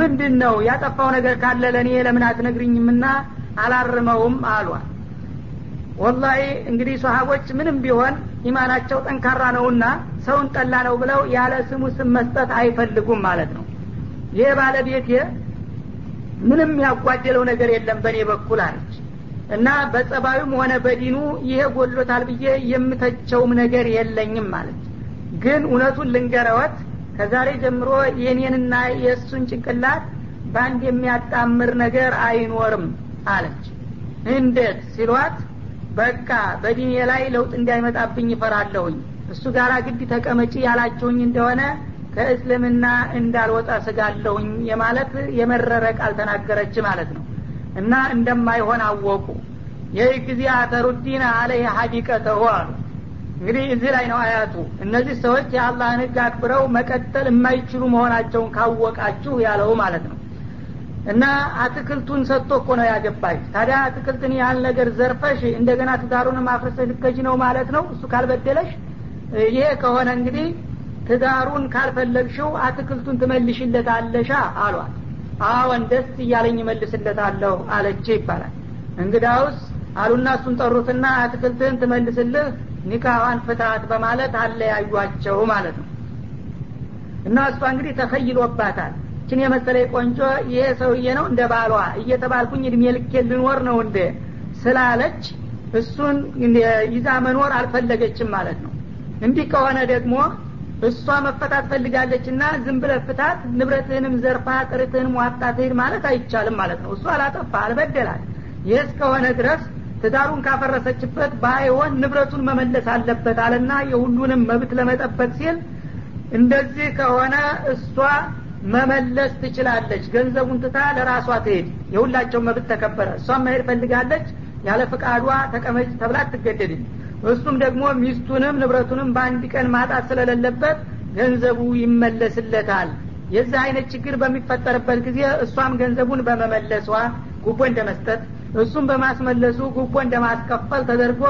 ምንድን 0.00 0.34
ነው 0.42 0.54
ያጠፋው 0.68 1.08
ነገር 1.16 1.34
ካለ 1.42 1.64
ለእኔ 1.74 1.90
ለምን 2.06 2.24
አትነግርኝምና 2.28 3.04
አላርመውም 3.62 4.36
አሏል 4.52 4.84
ወላሂ 6.02 6.38
እንግዲህ 6.70 6.94
ሰሀቦች 7.02 7.46
ምንም 7.58 7.76
ቢሆን 7.82 8.14
ኢማናቸው 8.48 8.98
ጠንካራ 9.06 9.42
ነውና 9.56 9.84
ሰውን 10.26 10.46
ጠላ 10.54 10.74
ነው 10.86 10.94
ብለው 11.02 11.20
ያለ 11.34 11.54
ስሙ 11.68 11.90
ስም 11.96 12.08
መስጠት 12.16 12.50
አይፈልጉም 12.60 13.20
ማለት 13.26 13.50
ነው። 13.56 13.64
ይህ 14.38 14.50
ባለቤቴ 14.58 15.10
ምንም 16.50 16.70
ያጓደለው 16.84 17.42
ነገር 17.50 17.70
የለም 17.74 17.98
በእኔ 18.04 18.18
በኩል 18.30 18.60
አለች 18.66 18.94
እና 19.48 19.68
በጸባዩም 19.92 20.52
ሆነ 20.58 20.72
በዲኑ 20.84 21.16
ይሄ 21.48 21.60
ጎድሎታል 21.74 22.22
ብዬ 22.28 22.44
የምተቸውም 22.72 23.52
ነገር 23.60 23.86
የለኝም 23.94 24.48
ማለት 24.54 24.80
ግን 25.42 25.62
እውነቱን 25.68 26.12
ልንገረወት 26.14 26.76
ከዛሬ 27.16 27.48
ጀምሮ 27.62 27.90
የኔንና 28.24 28.74
የእሱን 29.02 29.42
ጭንቅላት 29.50 30.04
በአንድ 30.52 30.82
የሚያጣምር 30.88 31.70
ነገር 31.82 32.12
አይኖርም 32.26 32.86
አለች። 33.32 33.64
እንዴት 34.34 34.80
ሲሏት 34.94 35.36
በቃ 35.96 36.28
በዲኔ 36.62 36.92
ላይ 37.10 37.22
ለውጥ 37.34 37.52
እንዳይመጣብኝ 37.58 38.28
ይፈራለሁኝ 38.32 38.96
እሱ 39.32 39.44
ጋር 39.56 39.72
ግድ 39.86 40.00
ተቀመጪ 40.12 40.54
ያላችሁኝ 40.66 41.18
እንደሆነ 41.26 41.62
ከእስልምና 42.14 42.86
እንዳልወጣ 43.18 43.70
ስጋለሁኝ 43.86 44.48
የማለት 44.70 45.12
የመረረ 45.38 45.84
ቃል 45.98 46.12
ተናገረች 46.18 46.74
ማለት 46.86 47.10
ነው 47.16 47.22
እና 47.80 47.92
እንደማይሆን 48.14 48.80
አወቁ። 48.86 49.26
ይህ 49.96 50.14
ጊዜ 50.26 50.42
አተሩዲን 50.56 51.22
አለይ 51.32 51.62
ሀዲቀተሁ 51.76 52.42
አሉ። 52.52 52.68
እንግዲህ 53.36 53.64
እዚህ 53.74 53.90
ላይ 53.94 54.04
ነው 54.10 54.18
አያቱ። 54.22 54.54
እነዚህ 54.84 55.14
ሰዎች 55.22 55.48
የአላህን 55.56 56.00
ህግ 56.02 56.16
አክብረው 56.24 56.64
መቀጠል 56.76 57.26
የማይችሉ 57.30 57.82
መሆናቸውን 57.94 58.50
ካወቃችሁ 58.56 59.34
ያለው 59.44 59.70
ማለት 59.80 60.04
ነው። 60.10 60.18
እና 61.12 61.24
አትክልቱን 61.62 62.20
ሰጥቶ 62.28 62.50
እኮ 62.60 62.70
ነው 62.80 62.86
ያገባች 62.90 63.40
ታዲያ 63.54 63.76
አትክልትን 63.86 64.32
ያህል 64.38 64.58
ነገር 64.66 64.88
ዘርፈሽ 64.98 65.40
እንደገና 65.60 65.90
ትዳሩንም 66.02 66.48
አፍርሰሽ 66.52 66.86
ልከጅ 66.90 67.16
ነው 67.26 67.34
ማለት 67.42 67.70
ነው? 67.76 67.84
እሱ 67.94 68.02
ካልበደለሽ? 68.12 68.70
ይሄ 69.48 69.66
ከሆነ 69.82 70.08
እንግዲህ 70.18 70.46
ትዳሩን 71.08 71.64
ካልፈለግሽው 71.74 72.50
አትክልቱን 72.66 73.16
ትመልሽለት 73.22 73.88
አለሻ 73.94 74.30
አሏት 74.64 74.92
አዎን 75.50 75.84
ደስ 75.90 76.10
እያለኝ 76.24 76.58
መልስለታለሁ 76.68 77.54
አለች 77.76 78.06
ይባላል። 78.12 78.52
እንግዳውስ 78.96 79.58
አሉና 79.96 80.28
እሱን 80.36 80.54
ጠሩትና 80.60 81.06
አትክልትህን 81.22 81.78
ትመልስልህ 81.80 82.46
ኒካዋን 82.84 83.38
ፍታት 83.46 83.82
በማለት 83.90 84.34
አለያዩቸው 84.42 85.38
ማለት 85.52 85.76
ነው። 85.80 85.88
እና 87.24 87.38
እሷ 87.50 87.60
እንግዲህ 87.72 87.92
ተኸይሎባታል 88.00 88.92
ችን 89.28 89.42
የመሰለ 89.42 89.76
ቆንጆ 89.92 90.18
ይሄ 90.48 90.62
ሰውዬ 90.80 91.06
ነው 91.18 91.24
እንደ 91.30 91.42
ባሏ 91.52 91.72
እየተባልኩኝ 92.00 92.62
እድሜ 92.70 92.84
ልኬ 92.96 93.22
ልኖር 93.28 93.58
ነው 93.68 93.76
እንደ 93.84 93.98
ስላለች 94.62 95.20
እሱን 95.72 96.16
ይዛ 96.94 97.08
መኖር 97.26 97.52
አልፈለገችም 97.58 98.28
ማለት 98.34 98.58
ነው። 98.64 98.72
እንዲህ 99.20 99.46
ከሆነ 99.52 99.78
ደግሞ 99.92 100.14
እሷ 100.82 101.16
መፈታት 101.26 101.64
ፈልጋለች 101.72 102.24
እና 102.30 102.44
ዝም 102.64 102.78
ብለ 102.82 102.92
ፍታት 103.06 103.40
ንብረትህንም 103.58 104.14
ዘርፋ 104.22 104.46
ጥርትህንም 104.70 105.14
ዋጣ 105.20 105.42
ትሄድ 105.56 105.74
ማለት 105.80 106.04
አይቻልም 106.10 106.56
ማለት 106.60 106.80
ነው። 106.84 106.90
እሱ 106.96 107.04
አላጠፋ 107.12 107.52
አልበደላል 107.62 108.22
ይህ 108.66 108.80
እስከሆነ 108.84 109.26
ድረስ 109.38 109.62
ትዳሩን 110.02 110.40
ካፈረሰችበት 110.46 111.32
ባይሆን 111.42 111.92
ንብረቱን 112.02 112.42
መመለስ 112.48 112.86
አለበት 112.94 113.38
አለና 113.44 113.72
የሁሉንም 113.90 114.40
መብት 114.50 114.72
ለመጠበቅ 114.78 115.30
ሲል 115.38 115.58
እንደዚህ 116.32 116.88
ከሆነ 116.98 117.34
እሷ 117.72 117.96
መመለስ 118.72 119.32
ትችላለች። 119.40 120.04
ገንዘቡን 120.12 120.58
ትታ 120.64 120.78
ለራሷ 120.96 121.28
ትሄድ 121.46 121.66
የሁላቸው 121.94 122.40
መብት 122.48 122.66
ተከበረ። 122.72 123.08
እሷም 123.20 123.44
መሄድ 123.46 123.62
ፈልጋለች። 123.68 124.26
ያለ 124.64 124.82
ፍቃዷ 124.90 125.24
ተቀመጭ 125.54 125.88
ተብላ 126.00 126.18
አትገደድም 126.24 126.82
እሱም 127.30 127.56
ደግሞ 127.62 127.82
ሚስቱንም 128.00 128.58
ንብረቱንም 128.60 129.08
በአንድ 129.16 129.42
ቀን 129.52 129.66
ማጣት 129.74 130.04
ስለሌለበት 130.10 130.78
ገንዘቡ 131.16 131.60
ይመለስለታል። 131.82 132.88
የዚህ 133.34 133.58
አይነት 133.62 133.86
ችግር 133.92 134.14
በሚፈጠርበት 134.22 134.98
ጊዜ 135.06 135.20
እሷም 135.44 135.74
ገንዘቡን 135.80 136.20
በመመለሷ 136.26 136.88
ጉቦ 137.44 137.60
እንደ 137.70 137.80
መስጠት 137.88 138.22
እሱም 138.62 138.86
በማስመለሱ 138.90 139.58
ጉቦ 139.76 139.94
እንደ 140.04 140.16
ማስከፈል 140.24 140.82
ተደርጎ 140.90 141.22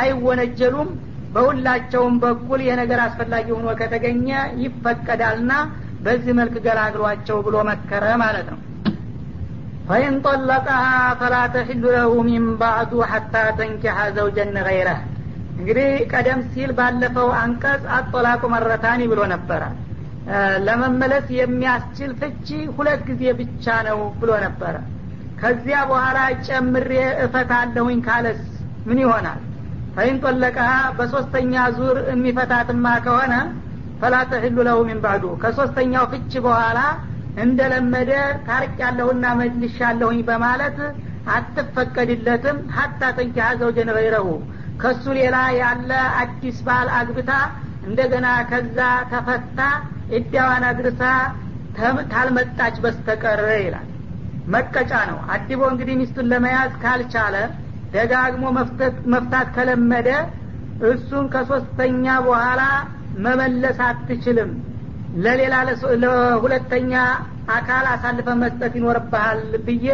አይወነጀሉም። 0.00 0.88
በሁላቸውም 1.34 2.14
በኩል 2.22 2.60
የነገር 2.66 3.00
አስፈላጊ 3.04 3.46
ሆኖ 3.56 3.68
ከተገኘ 3.80 4.28
ይፈቀዳልና 4.62 5.52
በዚህ 6.04 6.32
መልክ 6.38 6.54
ገላግሏቸው 6.66 7.38
ብሎ 7.46 7.56
መከረ 7.70 8.04
ማለት 8.22 8.48
ነው። 8.52 8.60
ፈኢን 9.88 10.16
ጠለቀሃ 10.24 10.80
ፈላ 11.20 11.36
ተሕሉ 11.54 11.84
ለሁ 11.94 12.14
ሚን 12.26 12.46
ባዕዱ 12.60 12.92
ሐታ 13.10 13.34
ተንኪሐ 13.58 13.98
ዘውጀን 14.16 14.56
ገይረህ 14.66 15.00
እንግዲህ 15.58 15.88
ቀደም 16.12 16.40
ሲል 16.50 16.70
ባለፈው 16.78 17.28
አንቀጽ 17.40 17.84
አጦላቁ 17.96 18.42
መረታኒ 18.54 19.00
ብሎ 19.12 19.20
ነበረ። 19.32 19.62
ለመመለስ 20.66 21.26
የሚያስችል 21.36 22.10
ፍቺ 22.20 22.46
ሁለት 22.76 23.00
ጊዜ 23.08 23.22
ብቻ 23.38 23.76
ነው 23.86 24.00
ብሎ 24.20 24.30
ነበረ። 24.44 24.74
ከዚያ 25.40 25.78
በኋላ 25.90 26.18
ጨምሬ 26.46 26.90
እፈታለሁኝ 27.24 27.98
ካለስ 28.06 28.40
ምን 28.88 28.98
ይሆናል? 29.04 29.40
ፈይን 29.96 30.16
ጠለቀሃ 30.24 30.68
በሶስተኛ 30.98 31.54
ዙር 31.76 31.96
የሚፈታትማ 32.10 32.86
ከሆነ 33.06 33.34
ፈላ 34.00 34.16
ተህሉ 34.30 34.56
ለሁ 34.68 34.78
ሚን 34.88 34.98
ባዕዱ። 35.04 35.24
ከሶስተኛው 35.42 36.04
ፍች 36.12 36.32
በኋላ 36.44 36.80
እንደለመደ 37.44 38.12
ታርቅ 38.46 38.76
ያለሁና 38.82 39.24
መልሻለሁኝ 39.40 40.20
በማለት 40.28 40.78
አትፈቀድለትም 41.34 42.58
ሀታ 42.76 43.00
ተንኪሀ 43.16 43.48
ዘውጀን 43.60 43.90
ገይረሁ 43.96 44.28
ከሱ 44.82 45.04
ሌላ 45.18 45.36
ያለ 45.58 45.90
አዲስ 46.20 46.58
ባል 46.66 46.88
አግብታ 46.98 47.30
እንደገና 47.88 48.26
ከዛ 48.50 48.78
ተፈታ 49.12 49.60
እዳዋን 50.18 50.64
አድርሳ 50.68 51.02
ካልመጣች 52.12 52.76
በስተቀር 52.84 53.40
ይላል። 53.58 53.88
መቀጫ 54.54 54.92
ነው። 55.10 55.18
አዲቦ 55.34 55.60
እንግዲህ 55.72 55.96
ሚስቱን 56.00 56.28
ለመያዝ 56.32 56.72
ካልቻለ 56.82 57.36
ደጋግሞ 57.94 58.44
መፍታት 59.12 59.48
ከለመደ 59.56 60.08
እሱን 60.88 61.26
ከሶስተኛ 61.34 62.06
በኋላ 62.26 62.62
መመለስ 63.24 63.78
አትችልም። 63.88 64.50
ለሌላ 65.24 65.54
ለሁለተኛ 66.02 66.92
አካል 67.56 67.86
አሳልፈ 67.92 68.28
መስጠት 68.42 68.72
ይኖርብሃል 68.78 69.40
ብዬ 69.66 69.86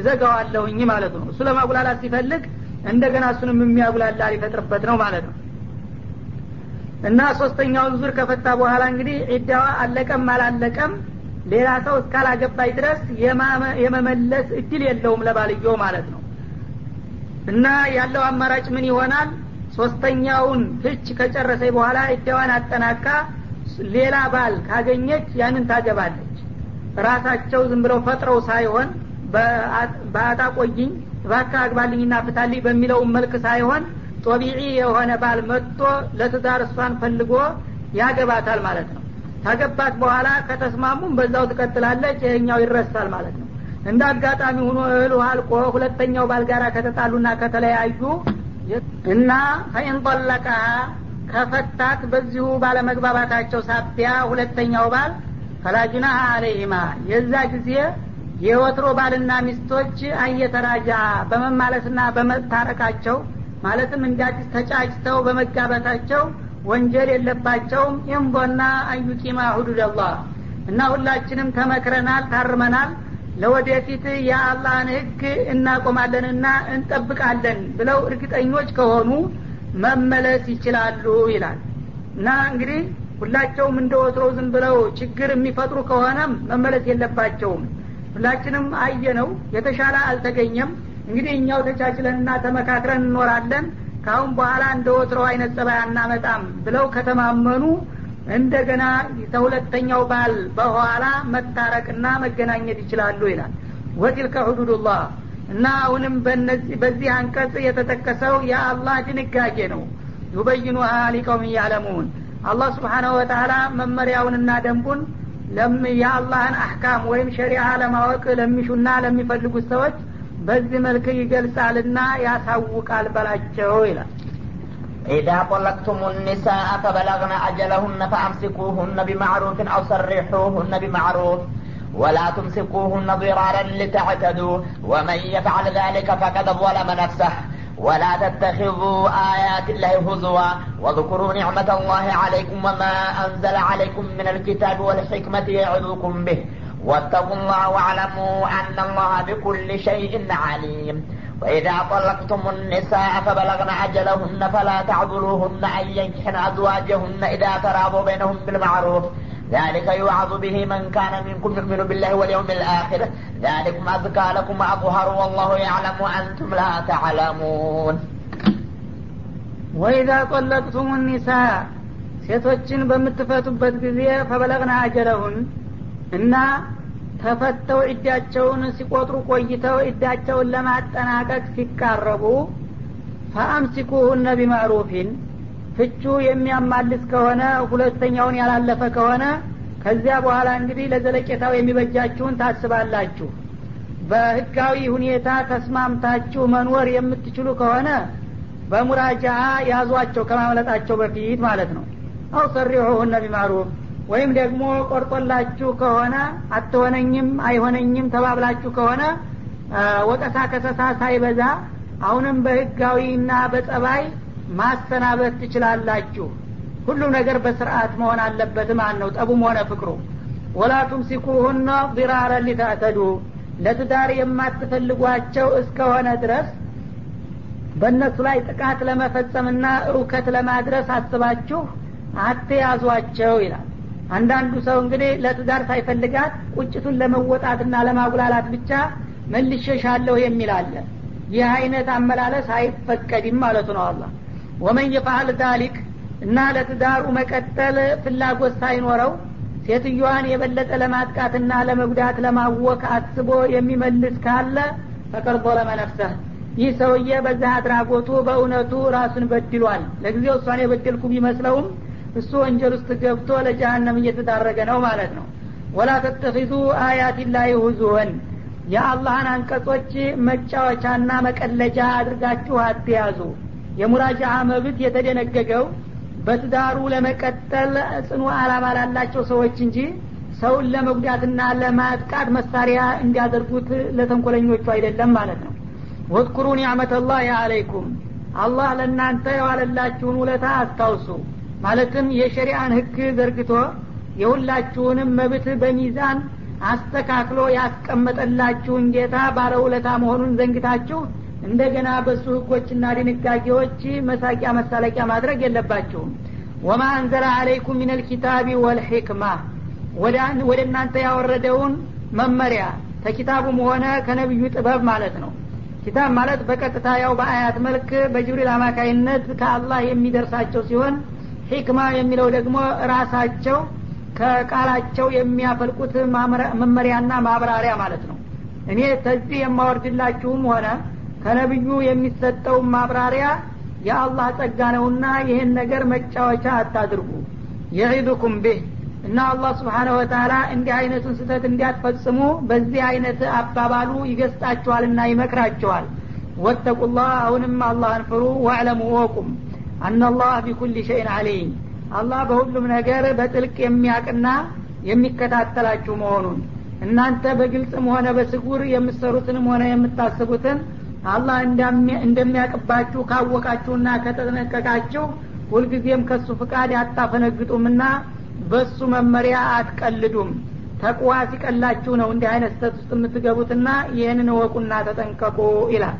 እዘጋዋለሁኝ 0.00 0.80
ማለት 0.90 1.14
ነው። 1.18 1.26
እሱ 1.32 1.38
ለማጉላላት 1.48 2.00
ሲፈልግ 2.02 2.42
እንደገና 2.90 3.24
እሱንም 3.34 3.58
የሚያጉላላ 3.64 4.30
ሊፈጥርበት 4.34 4.82
ነው 4.88 4.96
ማለት 5.02 5.24
ነው። 5.28 5.34
እና 7.08 7.20
ሶስተኛውን 7.40 7.96
ዙር 8.00 8.12
ከፈታ 8.16 8.46
በኋላ 8.60 8.82
እንግዲህ 8.92 9.16
ዒዳዋ 9.32 9.64
አለቀም 9.82 10.24
አላለቀም 10.34 10.92
ሌላ 11.46 11.68
ሰው 11.84 11.94
እስካላገባይ 12.00 12.70
ድረስ 12.78 13.00
የመመለስ 13.82 14.48
እድል 14.60 14.82
የለውም 14.88 15.22
ለባልየው 15.26 15.76
ማለት 15.82 16.06
ነው። 16.14 16.20
እና 17.52 17.66
ያለው 17.96 18.22
አማራጭ 18.30 18.66
ምን 18.74 18.86
ይሆናል? 18.90 19.28
ሶስተኛውን 19.76 20.60
ፍች 20.82 21.06
ከጨረሰ 21.18 21.62
በኋላ 21.76 21.98
እዳዋን 22.14 22.50
አጠናቃ 22.54 23.06
ሌላ 23.94 24.16
ባል 24.32 24.54
ካገኘች 24.68 25.26
ያንን 25.40 25.64
ታገባለች። 25.70 26.34
ራሳቸው 27.06 27.60
ዝም 27.70 27.80
ብለው 27.84 27.98
ፈጥረው 28.06 28.38
ሳይሆን 28.48 28.88
በአጣ 30.14 30.40
ቆይኝ 31.20 31.30
ባካ 31.30 31.52
አግባልኝና 31.64 32.14
ፍታልኝ 32.26 32.60
በሚለው 32.64 33.00
መልክ 33.14 33.32
ሳይሆን 33.44 33.82
ጦቢዒ 34.24 34.60
የሆነ 34.78 35.10
ባል 35.22 35.40
መጥቶ 35.50 35.80
ለትዳር 36.18 36.60
እሷን 36.66 36.94
ፈልጎ 37.02 37.32
ያገባታል 37.98 38.60
ማለት 38.66 38.88
ነው። 38.94 39.02
ታገባት 39.44 39.94
በኋላ 40.00 40.28
ከተስማሙም 40.48 41.12
በዛው 41.18 41.44
ትቀጥላለች 41.50 42.18
ይሄኛው 42.26 42.58
ይረሳል 42.64 43.08
ማለት 43.14 43.36
ነው። 43.40 43.46
እንደ 43.84 44.02
አጋጣሚ 44.10 44.56
ሆኖ 44.68 44.78
እህሉ 44.92 45.14
አልቆ 45.26 45.50
ሁለተኛው 45.74 46.24
ባል 46.30 46.44
ጋር 46.50 46.62
ከተጣሉና 46.76 47.28
ከተለያዩ 47.42 48.00
እና 49.12 49.30
ፈኢን 49.72 49.98
ጠለቀሃ 50.06 50.64
ከፈታት 51.30 52.00
በዚሁ 52.12 52.44
ባለመግባባታቸው 52.62 53.60
ሳቢያ 53.68 54.10
ሁለተኛው 54.30 54.86
ባል 54.94 55.12
ፈላጁናሃ 55.64 56.18
አለይህማ 56.34 56.74
የዛ 57.10 57.32
ጊዜ 57.54 57.70
የወትሮ 58.38 58.86
ባልና 58.98 59.30
ሚስቶች 59.46 59.96
አየተራጃ 60.24 60.90
በመማለስና 61.30 62.00
በመታረቃቸው 62.16 63.16
ማለትም 63.62 64.02
እንዳዲስ 64.08 64.46
ተጫጭተው 64.52 65.16
በመጋበታቸው 65.26 66.22
ወንጀል 66.64 67.08
የለባቸውም። 67.14 67.96
ይምቦና 68.10 68.60
አዩቂማ 68.92 69.40
ሁዱድ 69.56 69.80
አላህ 69.86 70.12
እና 70.68 70.80
ሁላችንም 70.92 71.48
ተመክረናል 71.56 72.24
ታርመናል። 72.32 72.90
ለወደፊት 73.36 74.04
የአላህን 74.28 74.88
ህግ 74.94 75.20
እናቆማለንና 75.52 76.46
እንጠብቃለን 76.74 77.60
ብለው 77.78 77.98
እርግጠኞች 78.08 78.70
ከሆኑ 78.78 79.10
መመለስ 79.82 80.44
ይችላሉ 80.54 81.04
ይላል። 81.34 81.58
እና 82.16 82.28
እንግዲህ 82.50 82.80
ሁላቸውም 83.20 83.76
እንደ 83.82 83.94
ወትሮው 84.02 84.30
ዝም 84.36 84.48
ብለው 84.54 84.76
ችግር 84.98 85.28
የሚፈጥሩ 85.34 85.78
ከሆነም 85.90 86.32
መመለስ 86.50 86.84
የለባቸውም 86.90 87.62
ሁላችንም 88.14 88.66
አየነው 88.82 89.28
የተሻለ 89.56 89.96
አልተገኘም። 90.08 90.70
እንግዲህ 91.08 91.32
እኛው 91.36 91.60
ተቻችለንና 91.68 92.30
ተመካክረን 92.44 93.02
እንኖራለን። 93.02 93.66
ካሁን 94.04 94.30
በኋላ 94.36 94.64
እንደ 94.76 94.88
ወትሮው 94.96 95.24
አይነት 95.28 95.50
ጸባይ 95.56 95.78
አናመጣም 95.82 96.42
ብለው 96.66 96.84
ከተማመኑ 96.94 97.64
እንደገና 98.36 98.84
ከሁለተኛው 99.32 100.02
ባል 100.10 100.34
በኋላ 100.58 101.04
መታረቅና 101.34 102.06
መገናኘት 102.24 102.78
ይችላሉ 102.84 103.20
ይላል። 103.32 103.52
ወቲልከ 103.98 104.36
ሁዱዱላህ። 104.48 105.00
እና 105.52 105.66
አሁንም 105.84 106.14
በዚህ 106.82 107.10
አንቀጽ 107.14 107.54
የተጠቀሰው 107.66 108.34
የአላህ 108.50 108.96
ድንጋጌ 109.06 109.58
ነው። 109.74 109.82
ዩበይኑሃ 110.34 110.90
ሊቀውም 111.14 111.44
ያለሙን 111.54 112.06
አላህ 112.44 112.68
ስብሓናሁ 112.76 113.12
ወተላ 113.18 113.52
መመሪያውንና 113.78 114.50
ደንቡን 114.66 115.00
የአላህን 116.01 116.55
አህካም 116.63 117.01
ወይም 117.11 117.29
ሸሪዓ 117.37 117.65
ለማወቅ 117.81 118.23
ለሚሹና 118.39 118.87
ለሚፈልጉት 119.05 119.65
ሰዎች 119.73 119.95
በዚህ 120.47 120.79
መልክ 120.87 121.05
ይገልጻልና 121.21 121.99
ያሳውቃል 122.25 123.07
በላቸው 123.15 123.73
ይላል 123.91 124.11
إذا 125.09 125.37
طلقتم 125.43 125.99
النساء 126.03 126.67
فبلغن 126.83 127.31
أجلهن 127.49 128.01
فأمسكوهن 128.11 128.97
بمعروف 129.03 129.57
أو 129.73 129.81
سرحوهن 129.83 130.73
بمعروف 130.79 131.39
ولا 131.93 132.29
تمسكوهن 132.29 133.09
ضرارا 133.15 133.63
لتعتدوا 133.79 134.55
ومن 134.83 135.19
يفعل 135.35 135.65
ذلك 135.65 136.07
فقد 136.13 136.47
ظلم 136.53 136.89
نفسه 137.03 137.33
ولا 137.78 138.16
تتخذوا 138.28 139.08
آيات 139.08 139.70
الله 139.70 140.12
هزوا. 140.12 140.48
واذكروا 140.80 141.32
نعمة 141.32 141.78
الله 141.80 142.12
عليكم 142.12 142.58
وما 142.58 142.94
أنزل 143.26 143.56
عليكم 143.56 144.04
من 144.18 144.28
الكتاب 144.28 144.80
والحكمة 144.80 145.48
يعظكم 145.48 146.24
به. 146.24 146.44
واتقوا 146.84 147.36
الله 147.36 147.68
واعلموا 147.68 148.46
أن 148.46 148.78
الله 148.86 149.22
بكل 149.22 149.78
شيء 149.78 150.26
عليم. 150.30 150.96
وإذا 151.42 151.74
طلقتم 151.90 152.42
النساء 152.48 153.20
فبلغن 153.26 153.70
أجلهن 153.84 154.50
فلا 154.50 154.82
تعذلوهن 154.82 155.64
أن 155.64 155.86
ينكحن 155.88 156.36
أزواجهن 156.36 157.24
إذا 157.24 157.58
تراضوا 157.62 158.02
بينهم 158.02 158.36
بالمعروف. 158.46 159.04
ذلك 159.51 159.87
يوعظ 160.01 160.31
به 160.43 160.55
من 160.65 160.81
كان 160.91 161.13
منكم 161.27 161.51
يؤمن 161.57 161.81
بالله 161.89 162.11
واليوم 162.15 162.47
الآخر 162.57 163.01
ذلكم 163.41 163.83
أزكى 163.89 164.27
لكم 164.37 164.55
وأطهر 164.61 165.07
والله 165.19 165.49
يعلم 165.57 165.95
وأنتم 166.05 166.49
لا 166.59 166.71
تعلمون 166.91 167.95
ወኢዛ 169.81 170.09
ጠለቅቱም 170.31 170.89
ኒሳ 171.07 171.27
ሴቶችን 172.25 172.81
በምትፈቱበት 172.89 173.75
ጊዜ 173.85 173.99
ፈበለግና 174.29 174.73
አጀለሁን 174.83 175.35
እና 176.17 176.33
ተፈተው 177.21 177.79
እዳቸውን 177.93 178.61
ሲቆጥሩ 178.77 179.15
ቆይተው 179.29 179.77
እዳቸውን 179.89 180.51
ለማጠናቀቅ 180.53 181.43
ሲቃረቡ 181.55 182.23
ፈአምሲኩሁነ 183.33 184.25
ቢማዕሩፊን 184.39 185.09
ፍቹ 185.78 186.04
የሚያማልስ 186.26 187.02
ከሆነ 187.10 187.42
ሁለተኛውን 187.70 188.38
ያላለፈ 188.40 188.82
ከሆነ 188.96 189.24
ከዚያ 189.82 190.14
በኋላ 190.24 190.48
እንግዲህ 190.60 190.86
ለዘለቄታው 190.92 191.52
የሚበጃችሁን 191.56 192.38
ታስባላችሁ። 192.40 193.28
በህጋዊ 194.08 194.78
ሁኔታ 194.94 195.28
ተስማምታችሁ 195.50 196.42
መኖር 196.54 196.86
የምትችሉ 196.94 197.48
ከሆነ 197.60 197.88
በሙራጃ 198.70 199.24
ያዟቸው 199.70 200.24
ከማምለጣቸው 200.30 200.96
በፊት 201.00 201.40
ማለት 201.46 201.70
ነው። 201.76 201.84
አው 202.34 202.46
ሰሪሑሁነ 202.56 203.14
ቢማዕሩፍ 203.24 203.68
ወይም 204.08 204.30
ደግሞ 204.38 204.60
ቆርጦላችሁ 204.90 205.70
ከሆነ 205.80 206.14
አትሆነኝም 206.56 207.28
አይሆነኝም 207.48 208.06
ተባብላችሁ 208.14 208.70
ከሆነ 208.78 209.02
ወቀሳ 210.10 210.36
ከሰሳ 210.52 210.80
ሳይበዛ 211.00 211.40
አሁንም 212.02 212.36
በህጋዊና 212.44 213.30
በጸባይ 213.52 214.02
ማሰናበት 214.58 215.34
ትችላላችሁ። 215.40 216.26
ሁሉም 216.86 217.10
ነገር 217.16 217.36
በስርዓት 217.44 217.92
መሆን 218.00 218.20
አለበት 218.24 218.70
ማለት 218.78 218.98
ነው። 219.02 219.08
ጠቡም 219.16 219.40
ሆነ 219.46 219.58
ፍቅሩ። 219.70 219.88
ወላ 220.54 220.74
ቱምሲኩሁነ 220.90 221.68
ዲራረ 221.96 222.32
ሊታዕተዱ 222.46 222.98
ለትዳር 223.64 224.10
የማትፈልጓቸው 224.18 225.48
እስከሆነ 225.60 226.08
ድረስ 226.22 226.48
በእነሱ 227.80 228.16
ላይ 228.26 228.38
ጥቃት 228.48 228.78
ለመፈጸምና 228.88 229.64
እውከት 229.90 230.26
ለማድረስ 230.36 230.86
አስባችሁ 230.96 231.60
አትያዟቸው 232.24 233.34
ይላል። 233.44 233.64
አንዳንዱ 234.10 234.52
ሰው 234.66 234.76
እንግዲህ 234.82 235.10
ለትዳር 235.24 235.62
ሳይፈልጋት 235.68 236.34
ቁጭቱን 236.56 236.94
ለመወጣትና 237.00 237.82
ለማጉላላት 237.88 238.46
ብቻ 238.54 238.70
መልሸሻለሁ 239.34 240.14
የሚል 240.22 240.50
አለ። 240.56 240.74
ይህ 241.30 241.46
አይነት 241.56 241.88
አመላለስ 241.96 242.46
አይፈቀድም 242.58 243.36
ማለቱ 243.42 243.68
ነው 243.76 243.84
አላ 243.88 244.02
ወመን 244.60 244.92
የፋል 244.94 245.28
ዛሊክ 245.40 245.76
እና 246.24 246.38
ለትዳሩ 246.54 247.04
መቀጠል 247.18 247.76
ፍላጎት 248.04 248.54
ሳይኖረው 248.62 249.12
ሴትዮዋን 249.66 250.26
የበለጠ 250.30 250.70
ለማጥቃትና 250.82 251.52
ለመጉዳት 251.68 252.16
ለማወክ 252.24 252.82
አስቦ 252.94 253.30
የሚመልስ 253.54 254.16
ካለ 254.24 254.56
ፈቀድ 255.12 255.36
ظለመ 255.46 255.70
ይህ 256.58 256.70
ሰውዬ 256.78 257.10
በዛ 257.24 257.42
አድራጎቱ 257.56 258.08
በእውነቱ 258.26 258.72
ራሱን 258.94 259.24
በድሏል። 259.32 259.82
ለጊዜው 260.04 260.34
እሷን 260.38 260.60
የበደልኩ 260.62 261.02
ቢመስለውም 261.12 261.66
እሱ 262.18 262.30
ወንጀል 262.42 262.72
ውስጥ 262.76 262.90
ገብቶ 263.02 263.30
ለጀሃነም 263.46 263.98
እየተዳረገ 264.00 264.58
ነው 264.70 264.78
ማለት 264.86 265.12
ነው። 265.18 265.26
ወላ 265.76 265.90
ተተኪዙ 266.04 266.52
አያት 266.84 267.18
ላይ 267.34 267.50
ሁዙወን። 267.64 268.10
የአላህን 268.72 269.28
አንቀጾች 269.34 269.92
መጫወቻና 270.28 271.10
መቀለጃ 271.26 271.78
አድርጋችሁ 271.98 272.56
አትያዙ 272.64 273.20
የሙራጃ 273.78 274.22
መብት 274.48 274.78
የተደነገገው 274.84 275.64
በትዳሩ 276.26 276.78
ለመቀጠል 276.92 277.74
ጽኑ 278.08 278.22
አላማ 278.36 278.66
ላላቸው 278.76 279.22
ሰዎች 279.30 279.56
እንጂ 279.66 279.76
ሰውን 280.40 280.66
ለመጉዳትና 280.72 281.40
ለማጥቃት 281.60 282.28
መሳሪያ 282.36 282.80
እንዲያደርጉት 283.04 283.68
ለተንኮለኞቹ 283.98 284.64
አይደለም 284.74 285.10
ማለት 285.18 285.40
ነው። 285.46 285.54
ወዝኩሩ 286.10 286.46
ኒዕመተላህ 286.60 287.28
አለይኩም 287.38 287.86
አላህ 288.42 288.68
ለእናንተ 288.78 289.26
የዋለላችሁን 289.36 290.18
ውለታ 290.22 290.46
አስታውሱ። 290.58 291.08
ማለትም 291.60 292.08
የሸሪአን 292.18 292.72
ህግ 292.78 292.96
ዘርግቶ 293.18 293.52
የሁላችሁንም 294.22 295.10
መብት 295.18 295.46
በሚዛን 295.62 296.18
አስተካክሎ 296.68 297.40
ያስቀመጠላችሁን 297.56 298.86
ጌታ 298.94 299.16
ባለውለታ 299.36 299.88
መሆኑን 300.02 300.32
ዘንግታችሁ 300.38 301.00
እንደገና 301.48 301.88
በሱ 302.06 302.24
ህጎችና 302.36 302.84
ድንጋጌዎች 302.98 303.78
መሳቂያ 304.08 304.50
መሳለቂያ 304.58 305.04
ማድረግ 305.12 305.38
የለባችሁም። 305.44 306.10
ወማ 306.62 306.82
አንዘለ 306.94 307.24
አለይኩም 307.34 307.78
ምን 307.80 307.90
ልኪታቢ 307.98 308.56
ወልሕክማ 308.64 309.24
ወደ 310.02 310.16
እናንተ 310.64 310.96
ያወረደውን 311.06 311.74
መመሪያ 312.18 312.64
ከኪታቡም 313.04 313.58
ሆነ 313.66 313.84
ከነቢዩ 314.06 314.42
ጥበብ 314.54 314.80
ማለት 314.90 315.14
ነው። 315.22 315.30
ኪታብ 315.84 316.10
ማለት 316.16 316.40
በቀጥታ 316.48 316.88
ያው 317.02 317.12
በአያት 317.18 317.56
መልክ 317.66 317.90
በጅብሪል 318.14 318.48
አማካይነት 318.54 319.26
ከአላህ 319.40 319.80
የሚደርሳቸው 319.86 320.62
ሲሆን 320.68 320.94
ሂክማ 321.50 321.80
የሚለው 321.98 322.28
ደግሞ 322.36 322.56
ራሳቸው 322.90 323.58
ከቃላቸው 324.18 325.06
የሚያፈልቁት 325.16 325.92
መመሪያና 326.62 327.12
ማብራሪያ 327.26 327.72
ማለት 327.82 328.02
ነው። 328.10 328.16
እኔ 328.72 328.80
ተዚህ 329.04 329.38
የማወርድላችሁም 329.42 330.42
ሆነ 330.50 330.66
ከነቢዩ 331.22 331.68
የሚሰጠው 331.86 332.58
ማብራሪያ 332.72 333.26
የአላህ 333.86 334.28
ጸጋ 334.38 334.60
ነውና 334.74 335.04
ይህን 335.28 335.50
ነገር 335.58 335.82
መጫወቻ 335.92 336.46
አታድርጉ። 336.56 337.10
የዒዱኩም 337.78 338.34
ብህ 338.44 338.58
እና 339.04 339.18
አላህ 339.32 339.50
ስብሓነ 339.60 339.88
ወተላ 339.96 340.32
እንዲህ 340.54 340.72
አይነቱን 340.78 341.14
ስህተት 341.18 341.44
እንዲያትፈጽሙ 341.48 342.18
በዚህ 342.48 342.82
አይነት 342.88 343.20
አባባሉ 343.38 343.90
ይገስጣችኋልና 344.10 345.00
ይመክራችኋል 345.10 345.84
ወተቁላህ 346.38 347.10
አሁንም 347.22 347.56
አላህን 347.68 348.02
ፍሩ 348.10 348.24
ዋዕለሙ 348.46 348.82
ወቁም 348.96 349.28
አናላህ 349.86 350.32
ቢኩል 350.46 350.74
ሸይን 350.88 351.08
አሊም 351.16 351.50
አላህ 351.98 352.20
በሁሉም 352.30 352.64
ነገር 352.74 353.04
በጥልቅ 353.18 353.56
የሚያቅና 353.64 354.26
የሚከታተላችሁ 354.88 355.94
መሆኑን 356.02 356.38
እናንተ 356.86 357.24
በግልጽም 357.38 357.86
ሆነ 357.92 358.08
በስጉር 358.16 358.60
የምትሰሩትንም 358.72 359.46
ሆነ 359.50 359.62
የምታስቡትን 359.70 360.58
አላህ 361.06 361.36
እንደሚያቅባችሁ 362.06 363.00
ካወቃችሁና 363.10 363.88
ከተጠነቀቃችሁ 364.04 365.04
ሁልጊዜም 365.50 366.02
ከሱ 366.08 366.28
ፍቃድ 366.40 366.70
አታፈነግጡምና 366.80 367.82
በሱ 368.50 368.78
መመሪያ 368.94 369.36
አትቀልዱም። 369.54 370.30
ተቅዋ 370.82 371.12
ሲቀላችሁ 371.30 371.92
ነው 372.00 372.08
እንዲህ 372.14 372.28
አይነት 372.32 372.52
ስተት 372.56 372.74
ውስጥ 372.78 372.90
የምትገቡትና 372.96 373.68
ይህንን 373.96 374.28
እወቁና 374.34 374.72
ተጠንቀቁ 374.88 375.38
ይላል። 375.74 375.96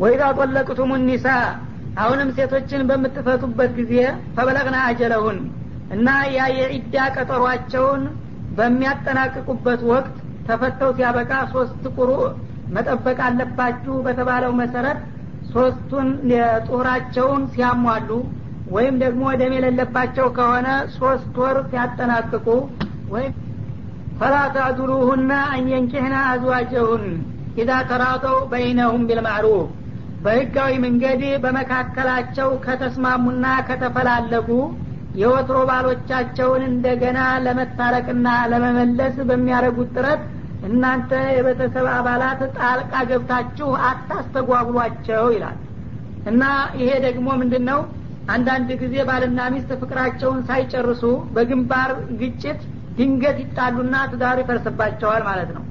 ወኢዛ 0.00 0.22
ጠለቅቱም 0.38 0.90
ኒሳ 1.06 1.26
አሁንም 1.96 2.30
ሴቶችን 2.36 2.82
በምትፈቱበት 2.88 3.70
ጊዜ 3.78 3.92
ፈበለግና 4.34 4.78
አጀለሁን 4.88 5.38
እና 5.90 6.08
ያ 6.34 6.48
የዒዳ 6.58 6.96
ቀጠሯቸውን 7.16 8.02
በሚያጠናቅቁበት 8.58 9.80
ወቅት 9.92 10.16
ተፈተው 10.48 10.90
ሲያበቃ 10.98 11.32
ሶስት 11.54 11.84
ቁሩ 11.96 12.10
መጠበቅ 12.74 13.18
አለባችሁ 13.26 13.94
በተባለው 14.06 14.52
መሰረት 14.60 15.00
ሶስቱን 15.52 16.08
የጡራቸውን 16.32 17.42
ሲያሟሉ 17.52 18.10
ወይም 18.68 18.94
ደግሞ 19.02 19.24
ደም 19.40 19.52
የሌለባቸው 19.56 20.26
ከሆነ 20.36 20.68
ሶስት 20.96 21.34
ወር 21.42 21.58
ሲያጠናቅቁ 21.70 22.46
ወይም 23.12 23.34
ፈላ 24.20 24.36
ተዕዱሉሁና 24.54 25.32
አንየንኪሕና 25.54 26.16
አዝዋጀሁን 26.30 27.04
ኢዛ 27.62 27.72
ተራጠው 27.90 28.38
በይነሁም 28.52 29.02
ቢልማዕሩፍ። 29.08 29.68
በህጋዊ 30.24 30.72
መንገድ 30.84 31.22
በመካከላቸው 31.42 32.48
ከተስማሙና 32.64 33.46
ከተፈላለጉ 33.68 34.48
የወትሮ 35.14 35.58
ባሎቻቸውን 35.68 36.62
እንደገና 36.70 37.18
ለመታረቅና 37.44 38.28
ለመመለስ 38.52 39.14
በሚያደርጉት 39.28 39.92
ጥረት 39.96 40.22
እናንተ 40.66 41.10
የቤተሰብ 41.34 41.86
አባላት 41.94 42.40
ጣልቃ 42.58 42.92
ገብታችሁ 43.10 43.68
አታስተጓጉሏቸው 43.88 45.24
ይላል። 45.34 45.58
እና 46.30 46.42
ይሄ 46.80 46.90
ደግሞ 47.06 47.28
ምንድን 47.42 47.64
ነው 47.70 47.80
አንዳንድ 48.28 48.68
ጊዜ 48.80 48.94
ባልና 49.08 49.40
ሚስት 49.54 49.70
ፍቅራቸውን 49.82 50.40
ሳይጨርሱ 50.48 51.02
በግንባር 51.34 51.90
ግጭት 52.20 52.60
ድንገት 52.98 53.38
ይጣሉና 53.42 53.96
ትዳሩ 54.10 54.36
ይፈርስባቸዋል 54.42 55.22
ማለት 55.28 55.50
ነው። 55.56 55.64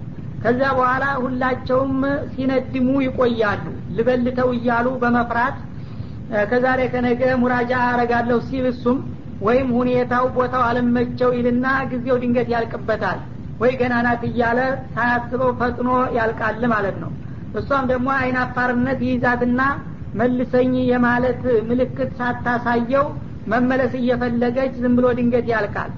ከዛ 0.43 0.61
በኋላ 0.77 1.05
ሁላቸውም 1.23 1.93
ሲነድሙ 2.33 2.89
ይቆያሉ። 3.05 3.65
ልበልተው 3.97 4.49
እያሉ 4.57 4.87
በመፍራት 5.01 5.57
ከዛሬ 6.51 6.81
ከነገ 6.93 7.21
ሙራጃ 7.41 7.73
አረጋለሁ 7.89 8.37
ሲል 8.47 8.65
እሱም 8.71 8.99
ወይም 9.41 9.69
ሁኔታው 9.77 10.25
ቦታው 10.35 10.63
አለመቸው 10.67 11.29
ይልና 11.37 11.65
ጊዜው 11.91 12.17
ድንገት 12.21 12.47
ያልቅበታል 12.53 13.19
ወይ 13.61 13.73
ገና 13.81 13.95
ናት 14.05 14.23
እያለ 14.29 14.59
ሳያስበው 14.93 15.51
ፈጥኖ 15.59 15.89
ያልቃል 16.17 16.63
ማለት 16.73 16.97
ነው። 17.03 17.11
እሷም 17.59 17.85
ደግሞ 17.91 18.07
አይን 18.17 18.37
አፋርነት 18.41 18.99
ይይዛትና 19.05 19.61
መልሰኝ 20.19 20.73
የማለት 20.89 21.41
ምልክት 21.69 22.11
ሳታሳየው 22.19 23.05
መመለስ 23.51 23.93
እየፈለገች 23.99 24.73
ዝም 24.83 24.93
ብሎ 24.97 25.07
ድንገት 25.17 25.47
ያልቃል። 25.53 25.91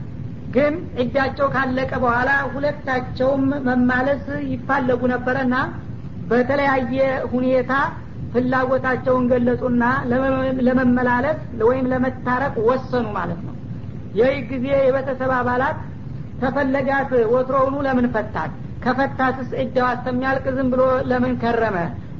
ግን 0.55 0.73
እጃቸው 1.03 1.47
ካለቀ 1.53 1.91
በኋላ 2.03 2.31
ሁለታቸውም 2.53 3.43
መማለስ 3.67 4.23
ይፋለጉ 4.51 5.01
ነበረና 5.13 5.55
በተለያየ 6.29 6.95
ሁኔታ 7.33 7.71
ፍላጎታቸውን 8.33 9.25
ገለጹና 9.31 9.83
ለመመላለስ 10.67 11.37
ወይም 11.67 11.85
ለመታረቅ 11.91 12.55
ወሰኑ 12.69 13.05
ማለት 13.17 13.39
ነው። 13.47 13.53
ይህ 14.17 14.35
ጊዜ 14.49 14.65
የቤተሰብ 14.79 15.31
አባላት 15.37 15.77
ተፈለጋት 16.41 17.11
ወትሮውኑ 17.33 17.75
ለምን 17.85 18.07
ፈታት 18.15 18.51
ከፈታትስ 18.83 19.49
እጃው 19.61 19.85
አስተሚያልቅ 19.91 20.45
ዝም 20.57 20.67
ብሎ 20.73 20.81
ለምን 21.09 21.33
ከረመ? 21.41 21.77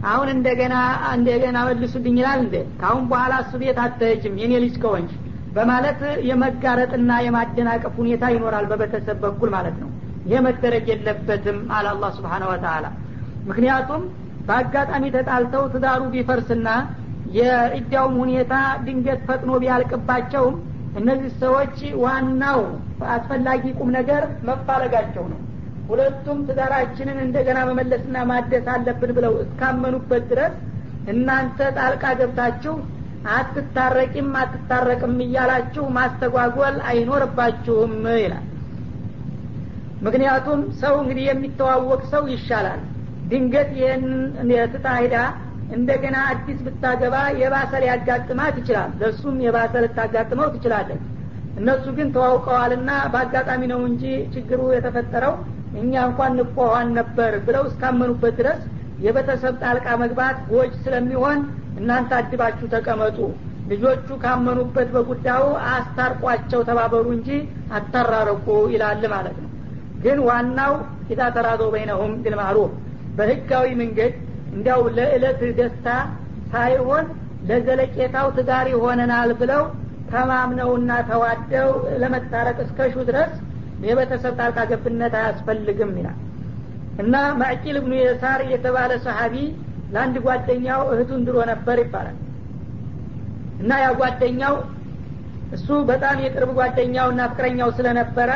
አሁን 0.08 0.28
እንደገና 0.34 0.76
እንደገና 1.14 1.58
መልሱልኝ 1.68 2.16
ይላል 2.22 2.40
እንዴ? 2.44 2.56
ካሁን 2.82 3.04
በኋላ 3.12 3.34
እሱ 3.44 3.54
ቤት 3.62 3.78
አትሄጅም 3.84 4.36
የኔ 4.42 4.54
ልጅ 4.64 4.76
ከሆንሽ 4.84 5.14
በማለት 5.56 6.00
የመጋረጥና 6.30 7.12
የማደናቀፍ 7.26 7.94
ሁኔታ 8.02 8.24
ይኖራል 8.34 8.66
በቤተሰብ 8.72 9.18
በኩል 9.24 9.52
ማለት 9.56 9.78
ነው። 9.84 9.90
ይህ 10.26 10.40
መደረግ 10.48 10.86
የለበትም 10.92 11.60
አለ 11.76 11.86
አላህ 11.94 12.10
ስብሓን 12.18 12.44
ወተላ 12.50 12.86
ምክንያቱም 13.50 14.02
በአጋጣሚ 14.48 15.04
ተጣልተው 15.16 15.64
ትዳሩ 15.74 16.02
ቢፈርስና 16.14 16.68
የእጃውም 17.38 18.16
ሁኔታ 18.24 18.54
ድንገት 18.86 19.22
ፈጥኖ 19.28 19.52
ቢያልቅባቸውም 19.64 20.56
እነዚህ 21.00 21.32
ሰዎች 21.42 21.76
ዋናው 22.04 22.62
አስፈላጊ 23.14 23.64
ቁም 23.80 23.90
ነገር 23.98 24.24
መፋለጋቸው 24.48 25.26
ነው። 25.32 25.40
ሁለቱም 25.90 26.40
ትዳራችንን 26.48 27.18
እንደገና 27.26 27.58
መመለስና 27.70 28.24
ማደስ 28.30 28.66
አለብን 28.74 29.12
ብለው 29.18 29.34
እስካመኑበት 29.44 30.24
ድረስ 30.32 30.56
እናንተ 31.12 31.60
ጣልቃ 31.78 32.06
ገብታችሁ 32.20 32.74
አትታረቂም 33.36 34.30
አትታረቅም 34.42 35.16
እያላችሁ 35.26 35.86
ማስተጓጎል 35.98 36.76
አይኖርባችሁም 36.90 37.94
ይላል። 38.18 38.46
ምክንያቱም 40.02 40.60
ሰው 40.82 40.96
እንግዲህ 41.02 41.26
የሚተዋወቅ 41.28 42.02
ሰው 42.12 42.24
ይሻላል። 42.34 42.82
ድንገት 43.30 43.70
ይህን 43.80 44.04
የትታ 44.54 44.88
ሄዳ 45.00 45.16
እንደገና 45.76 46.18
አዲስ 46.32 46.60
ብታገባ 46.66 47.16
የባሰ 47.40 47.72
ሊያጋጥማት 47.84 48.56
ይችላል። 48.62 48.92
ለእሱም 49.00 49.38
የባሰ 49.46 49.74
ልታጋጥመው 49.86 50.50
ትችላለች 50.54 51.02
እነሱ 51.58 51.86
ግን 51.98 52.08
ተዋውቀዋልና 52.16 52.90
በአጋጣሚ 53.14 53.62
ነው 53.72 53.80
እንጂ 53.90 54.04
ችግሩ 54.34 54.62
የተፈጠረው 54.74 55.34
እኛ 55.80 55.94
እንኳን 56.10 56.36
ንቆኋን 56.40 56.88
ነበር 57.00 57.34
ብለው 57.48 57.64
እስካመኑበት 57.70 58.36
ድረስ 58.40 58.60
የቤተሰብ 59.06 59.56
ጣልቃ 59.64 59.88
መግባት 60.04 60.38
ጎጅ 60.52 60.72
ስለሚሆን 60.86 61.40
እናንተ 61.80 62.12
አድባችሁ 62.20 62.68
ተቀመጡ። 62.74 63.18
ልጆቹ 63.72 64.08
ካመኑበት 64.22 64.90
በጉዳዩ 64.94 65.44
አስታርቋቸው 65.72 66.62
ተባበሩ 66.70 67.06
እንጂ 67.18 67.30
አታራረቁ 67.78 68.46
ይላል 68.74 69.04
ማለት 69.14 69.38
ነው። 69.44 69.50
ግን 70.04 70.18
ዋናው 70.28 70.74
ኢዛ 71.14 71.22
ተራዶ 71.36 71.64
በይነሁም 71.74 72.14
ቢልማዕሩፍ 72.24 72.72
በህጋዊ 73.18 73.68
መንገድ 73.82 74.14
እንዲያው 74.54 74.82
ለእለት 74.98 75.42
ደስታ 75.60 75.88
ሳይሆን 76.54 77.06
ለዘለቄታው 77.50 78.28
ትዳር 78.38 78.68
ይሆነናል 78.74 79.32
ብለው 79.42 79.64
ተማምነውና 80.12 80.92
ተዋደው 81.10 81.70
ለመታረቅ 82.02 82.58
እስከሹ 82.66 82.96
ድረስ 83.10 83.32
የቤተሰብ 83.86 84.34
ጣልቃ 84.40 84.60
ገብነት 84.72 85.14
አያስፈልግም 85.20 85.92
ይላል። 86.00 86.18
እና 87.04 87.16
ማዕቂል 87.40 87.76
እብኑ 87.80 87.94
የሳር 88.00 88.42
የተባለ 88.52 88.92
ሰሀቢ 89.06 89.36
ለአንድ 89.94 90.16
ጓደኛው 90.26 90.82
እህቱን 90.94 91.22
ድሮ 91.28 91.38
ነበር 91.52 91.78
ይባላል። 91.84 92.18
እና 93.62 93.72
ያ 93.84 93.88
ጓደኛው 94.00 94.56
እሱ 95.56 95.68
በጣም 95.90 96.18
የቅርብ 96.24 96.50
ጓደኛው 96.58 97.08
እና 97.14 97.22
ፍቅረኛው 97.32 97.70
ስለነበረ 97.78 98.32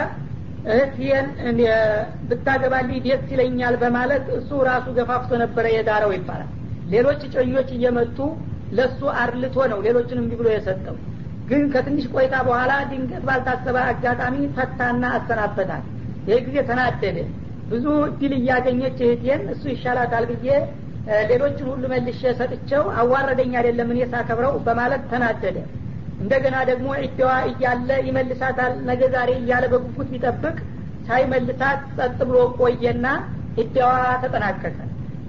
እህትየን 0.66 1.28
ብታገባልኝ 2.30 2.98
ደስ 3.06 3.24
ይለኛል 3.34 3.76
በማለት 3.84 4.26
እሱ 4.38 4.60
ራሱ 4.70 4.88
ገፋፍቶ 4.98 5.40
ነበረ 5.44 5.66
የዳረው 5.76 6.12
ይባላል። 6.18 6.50
ሌሎች 6.94 7.22
ጨኞች 7.36 7.70
እየመጡ 7.78 8.18
ለሱ 8.78 9.00
አርልቶ 9.22 9.56
ነው 9.72 9.80
እንዲህ 10.18 10.38
ብሎ 10.40 10.48
የሰጠው 10.54 10.96
ግን 11.52 11.64
ከትንሽ 11.74 12.06
ቆይታ 12.14 12.36
በኋላ 12.48 12.74
ድንገት 12.90 13.24
ባልታሰበ 13.28 13.78
አጋጣሚ 13.88 14.36
ፈታና 14.58 15.04
አሰናበታል 15.18 15.84
ይህ 16.28 16.40
ጊዜ 16.46 16.58
ተናደደ። 16.70 17.18
ብዙ 17.72 17.86
እድል 18.08 18.34
እያገኘች 18.38 18.98
እህቴን 19.06 19.44
እሱ 19.54 19.64
ይሻላታል 19.74 20.26
ብዬ 20.32 20.48
ሌሎችን 21.30 21.68
ሁሉ 21.72 21.84
መልሼ 21.94 22.22
ሰጥቸው 22.40 22.84
አዋረደኝ 23.02 23.52
አይደለም 23.60 23.90
እኔ 23.94 24.02
ሳከብረው 24.12 24.54
በማለት 24.66 25.04
ተናደደ። 25.12 25.58
እንደገና 26.22 26.58
ደግሞ 26.70 26.88
እደዋ 27.06 27.32
እያለ 27.50 27.90
ይመልሳታል 28.08 28.74
ነገ 28.90 29.02
ዛሬ 29.16 29.30
እያለ 29.40 29.66
በጉጉት 29.74 30.10
ቢጠብቅ 30.14 30.58
ሳይመልሳት 31.08 31.82
ጸጥ 31.98 32.18
ብሎ 32.30 32.38
ቆየና 32.60 33.06
እደዋ 33.64 33.90
ተጠናቀቀ። 34.24 34.78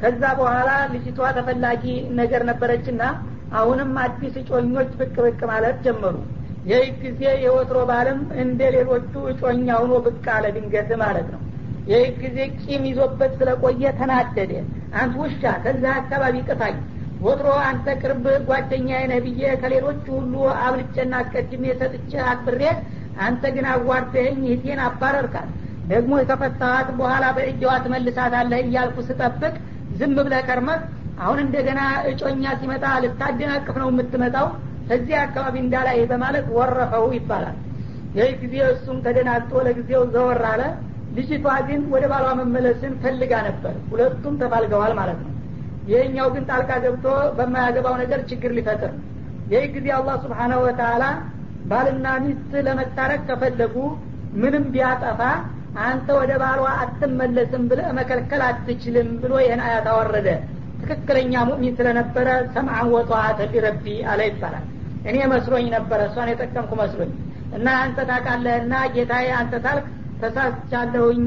ከዛ 0.02 0.22
በኋላ 0.38 0.70
ልጅቷ 0.92 1.18
ተፈላጊ 1.36 1.84
ነገር 2.20 2.42
ነበረችና 2.50 3.02
አሁንም 3.58 3.90
አዲስ 4.02 4.34
እጮኞች 4.40 4.90
ብቅ 5.00 5.14
ብቅ 5.24 5.40
ማለት 5.50 5.76
ጀመሩ። 5.86 6.16
ይህ 6.70 6.84
ጊዜ 7.02 7.22
የወትሮ 7.44 7.78
ባልም 7.88 8.20
እንደ 8.42 8.60
ሌሎቹ 8.74 9.12
እጮኛ 9.32 9.68
ሁኖ 9.82 9.94
ብቅ 10.06 10.24
አለ 10.34 10.44
ድንገት 10.56 10.90
ማለት 11.02 11.28
ነው። 11.34 11.40
ይህ 11.90 12.04
ጊዜ 12.20 12.38
ቂም 12.60 12.82
ይዞበት 12.90 13.32
ስለቆየ 13.38 13.84
ተናደደ። 13.98 14.52
አንተ 15.00 15.14
ውሻ 15.22 15.42
ከዛ 15.64 15.84
አካባቢ 16.00 16.36
ቅታኝ 16.48 16.76
ወትሮ 17.22 17.48
አንተ 17.66 17.86
ቅርብ 18.02 18.24
ጓደኛ 18.46 18.90
ነህ 19.10 19.18
ብዬ 19.24 19.42
ከሌሎቹ 19.60 20.04
ሁሉ 20.16 20.34
አብልጬና 20.62 21.12
አስቀድሜ 21.22 21.64
ሰጥቼ 21.80 22.12
አክብሬ 22.30 22.62
አንተ 23.26 23.42
ግን 23.54 23.66
አዋርደኸኝ 23.72 24.40
እህቴን 24.46 24.80
አባረርካት። 24.86 25.50
ደግሞ 25.88 26.12
ከፈታሃት 26.28 26.88
በኋላ 26.98 27.24
በእጅዋ 27.36 27.70
ትመልሳታለህ 27.84 28.60
እያልኩ 28.64 28.98
ስጠብቅ 29.08 29.54
ዝም 29.98 30.16
ብለህ 30.18 30.42
ከርመህ 30.48 30.80
አሁን 31.20 31.38
እንደገና 31.44 31.80
እጮኛ 32.10 32.44
ሲመጣ 32.60 32.84
ልታደናቅፍ 33.04 33.76
ነው 33.82 33.88
የምትመጣው? 33.92 34.46
ከዚህ 34.88 35.16
አካባቢ 35.24 35.54
እንዳላይ 35.62 35.98
በማለት 36.10 36.46
ወረፈው 36.56 37.04
ይባላል። 37.16 37.56
ይህ 38.16 38.32
ጊዜ 38.42 38.54
እሱም 38.70 38.96
ተደናግጦ 39.04 39.52
ለጊዜው 39.66 40.02
ዘወር 40.14 40.42
አለ። 40.50 40.62
ልጅቷ 41.16 41.46
ግን 41.68 41.80
ወደ 41.94 42.04
ባሏ 42.12 42.26
መመለስን 42.38 42.92
ፈልጋ 43.02 43.32
ነበር። 43.48 43.74
ሁለቱም 43.90 44.34
ተፋልገዋል 44.42 44.92
ማለት 45.00 45.18
ነው። 45.24 45.30
ይህኛው 45.88 46.28
ግን 46.34 46.44
ጣልቃ 46.50 46.70
ገብቶ 46.84 47.06
በማያገባው 47.38 47.94
ነገር 48.02 48.20
ችግር 48.30 48.50
ሊፈጥር 48.58 48.92
ይህ 49.52 49.64
ጊዜ 49.74 49.86
አላህ 49.96 50.16
ስብሓናሁ 50.24 50.58
ወተላ 50.66 51.04
ባልና 51.70 52.06
ሚስት 52.24 52.52
ለመታረቅ 52.66 53.20
ከፈለጉ 53.28 53.74
ምንም 54.34 54.64
ቢያጠፋ 54.74 55.20
አንተ 55.82 56.08
ወደ 56.18 56.32
ባሏ 56.42 56.62
አትመለስም 56.80 57.62
ብለ 57.70 57.80
መከልከል 57.98 58.42
አትችልም 58.48 59.08
ብሎ 59.22 59.32
ይህን 59.44 59.60
አያት 59.66 59.86
አወረደ 59.92 60.28
ትክክለኛ 60.82 61.34
ሙእሚን 61.48 61.74
ስለነበረ 61.78 62.28
ሰምዐን 62.54 62.88
ወጠዋተ 62.94 63.40
ሊረቢ 63.52 63.84
አለ 64.10 64.20
ይባላል። 64.30 64.64
እኔ 65.04 65.16
መስሎኝ 65.32 65.66
ነበረ 65.76 66.00
እሷን 66.08 66.30
የጠቀምኩ 66.32 66.72
መስሎኝ። 66.80 67.12
እና 67.56 67.68
አንተ 67.82 67.98
ታቃለህና 68.10 68.74
ጌታዬ 68.94 69.28
አንተ 69.40 69.54
ታልክ 69.64 69.86
ተሳስቻለሁኝ 70.22 71.22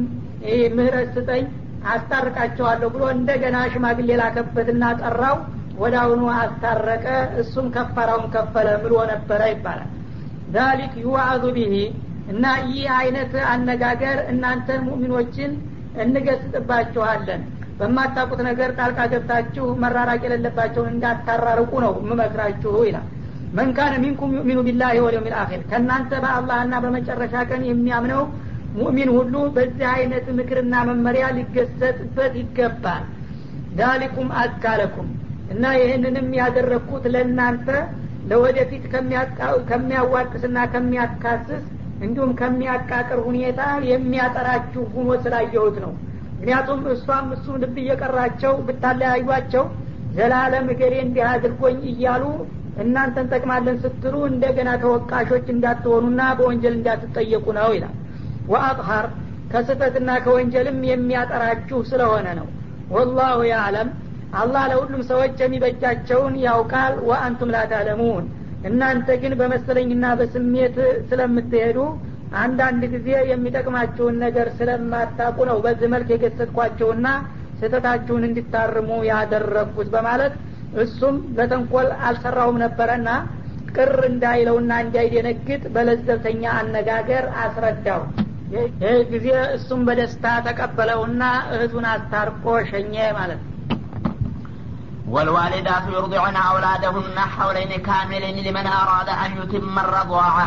ምህረት 0.77 1.09
ስጠኝ 1.15 1.45
አስታርቃቸዋለሁ 1.91 2.87
ብሎ 2.93 3.03
እንደገና 3.15 3.57
ሽማግሌ 3.73 4.09
ላከበትና 4.21 4.83
ጠራው። 5.01 5.37
ወደ 5.77 5.95
አሁኑ 6.01 6.21
አስታረቀ 6.37 7.05
እሱም 7.41 7.65
ከፈራውን 7.75 8.27
ከፈለ 8.35 8.67
ምሎ 8.83 8.93
ነበረ 9.11 9.41
ይባላል። 9.53 9.89
ዛሊክ 10.55 10.93
ዩዋዙ 11.03 11.43
ቢሂ 11.57 11.73
እና 12.31 12.43
ይህ 12.67 12.85
አይነት 12.99 13.33
አነጋገር 13.49 14.17
እናንተን 14.31 14.81
ሙእሚኖችን 14.87 15.51
እንገስጥባችኋለን 16.03 17.41
በማታቁት 17.79 18.39
ነገር 18.47 18.69
ጣልቃ 18.77 18.99
ገብታችሁ 19.11 19.65
መራራቅ 19.83 20.21
የሌለባቸውን 20.25 20.89
እንዳታራርቁ 20.91 21.71
ነው 21.85 21.93
የምመክራችሁ 21.99 22.73
ይላል። 22.87 23.07
መንካነ 23.51 23.93
ሚንኩም 24.03 24.31
ዩእሚኑ 24.37 24.59
ቢላህ 24.67 24.91
ወልየውም 24.97 25.27
ልአኪር 25.27 25.61
ከእናንተ 25.69 26.11
በአላህና 26.23 26.75
በመጨረሻ 26.83 27.35
ቀን 27.49 27.61
የሚያምነው 27.67 28.23
ሙእሚን 28.75 29.09
ሁሉ 29.17 29.35
በዚህ 29.55 29.87
አይነት 29.93 30.25
ምክርና 30.39 30.75
መመሪያ 30.89 31.25
ሊገሰጥበት 31.37 32.33
ይገባል። 32.41 33.03
ዳሊኩም 33.77 34.29
አዝካለኩም 34.41 35.07
እና 35.53 35.63
ይህንንም 35.79 36.27
ያደረግኩት 36.39 37.05
ለእናንተ 37.13 37.67
ለወደፊት 38.29 38.83
ከሚያዋቅስና 39.69 40.57
ከሚያካስስ 40.73 41.63
እንዲሁም 42.05 42.31
ከሚያቃቅር 42.39 43.19
ሁኔታ 43.27 43.61
የሚያጠራችሁ 43.89 44.83
ሁኖ 44.95 45.09
ስላየሁት 45.23 45.77
ነው 45.83 45.93
ምክንያቱም 46.35 46.81
እሷም 46.93 47.27
እሱም 47.35 47.55
ልብ 47.61 47.75
እየቀራቸው 47.81 48.53
ብታለያዩቸው 48.67 49.65
ዘላለም 50.15 50.67
እገሌ 50.73 50.93
እንዲህ 51.03 51.23
አድርጎኝ 51.31 51.79
እያሉ 51.91 52.23
እናንተን 52.83 53.27
ጠቅማለን 53.33 53.77
ስትሉ 53.83 54.15
እንደገና 54.29 54.69
ተወቃሾች 54.81 55.45
እንዳትሆኑና 55.53 56.21
በወንጀል 56.37 56.73
እንዳትጠየቁ 56.77 57.45
ነው 57.57 57.69
ይላል። 57.75 57.95
ወአጥሀር 58.47 59.05
ከስህተትና 59.51 60.09
ከወንጀልም 60.23 60.79
የሚያጠራችሁ 60.89 61.79
ስለሆነ 61.91 62.27
ነው። 62.39 62.47
ወላሁ 62.95 63.37
ያዕለም 63.51 63.89
አላህ 64.39 64.63
ለሁሉም 64.71 65.03
ሰዎች 65.11 65.37
የሚበጃቸውን 65.43 66.33
ያውቃል። 66.45 66.95
ወአንቱም 67.09 67.53
ላታለሙን 67.55 68.25
እናንተ 68.69 69.07
ግን 69.21 69.33
በመሰለኝና 69.39 70.05
በስሜት 70.19 70.77
ስለምትሄዱ 71.09 71.79
አንዳንድ 72.42 72.82
ጊዜ 72.94 73.08
የሚጠቅማችሁን 73.30 74.16
ነገር 74.24 74.48
ስለማታቁ 74.58 75.36
ነው 75.50 75.56
በዚህ 75.64 75.88
መልክ 75.94 76.08
የገሰጥኳቸውና 76.14 77.06
ስህተታችሁን 77.60 78.26
እንዲታርሙ 78.28 78.90
ያደረግኩት 79.10 79.88
በማለት 79.94 80.34
እሱም 80.84 81.16
ለተንኮል 81.38 81.88
አልሰራውም 82.08 82.58
ነበረና 82.64 83.08
ቅር 83.74 83.96
እንዳይለውና 84.10 84.72
እንዳይደነግጥ 84.84 85.62
በለዘብተኛ 85.74 86.42
አነጋገር 86.60 87.24
አስረዳው 87.42 88.02
ይህ 88.54 88.64
ጊዜ 89.12 89.26
እሱም 89.56 89.80
በደስታ 89.88 90.24
ተቀበለውና 90.46 91.22
እህቱን 91.54 91.86
አስታርቆ 91.92 92.44
ሸኘ 92.72 92.94
ማለት 93.20 93.40
ነው 93.42 93.48
والوالدات 95.08 95.84
يرضعن 95.88 96.36
أولادهن 96.46 97.18
حولين 97.34 97.72
كاملين 97.80 98.36
لمن 98.46 98.66
أراد 98.76 99.08
أن 99.24 99.30
يتم 99.38 99.74
الرضاعة 99.78 100.46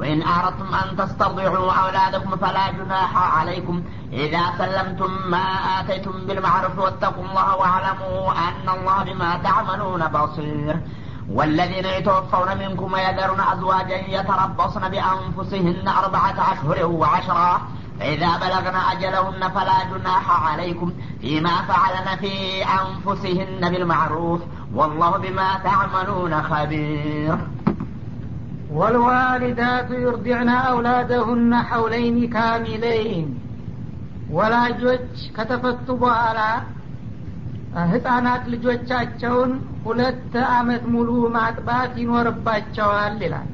وإن 0.00 0.22
أردتم 0.22 0.74
أن 0.74 0.96
تسترضعوا 0.96 1.72
أولادكم 1.72 2.36
فلا 2.36 2.70
جناح 2.70 3.38
عليكم. 3.38 3.82
إذا 4.12 4.42
سلمتم 4.58 5.10
ما 5.30 5.44
آتيتم 5.80 6.26
بالمعروف 6.26 6.78
واتقوا 6.78 7.24
الله 7.24 7.56
واعلموا 7.56 8.32
أن 8.32 8.68
الله 8.78 9.04
بما 9.04 9.36
تعملون 9.36 10.08
بصير. 10.08 10.80
والذين 11.30 11.84
يتوفون 11.84 12.58
منكم 12.58 12.92
ويذرون 12.92 13.40
أزواجا 13.40 13.96
يتربصن 13.96 14.88
بأنفسهن 14.88 15.88
أربعة 15.88 16.52
أشهر 16.52 16.86
وعشرا. 16.86 17.60
فإذا 18.00 18.36
بلغن 18.36 18.76
أجلهن 18.92 19.50
فلا 19.50 19.84
جناح 19.84 20.50
عليكم 20.50 20.92
فيما 21.20 21.62
فعلن 21.62 22.16
في 22.16 22.64
أنفسهن 22.64 23.70
بالمعروف. 23.70 24.40
والله 24.74 25.10
بما 25.10 25.58
تعملون 25.64 26.42
خبير. 26.42 27.38
ወልዋሊዳቱ 28.76 29.88
ዩርዲዕና 30.02 30.50
አውላደሁነ 30.66 31.54
ሐውለይን 31.70 32.18
ካሚለይን 32.34 33.26
ወላጆች 34.30 35.08
ከተፈቱ 35.36 35.86
በኋላ 36.02 36.40
ህጻናት 37.90 38.44
ልጆቻቸውን 38.52 39.52
ሁለት 39.84 40.32
አመት 40.52 40.84
ሙሉ 40.94 41.10
ማጥባት 41.36 41.92
ይኖርባቸዋል 42.02 43.16
ይላል። 43.24 43.48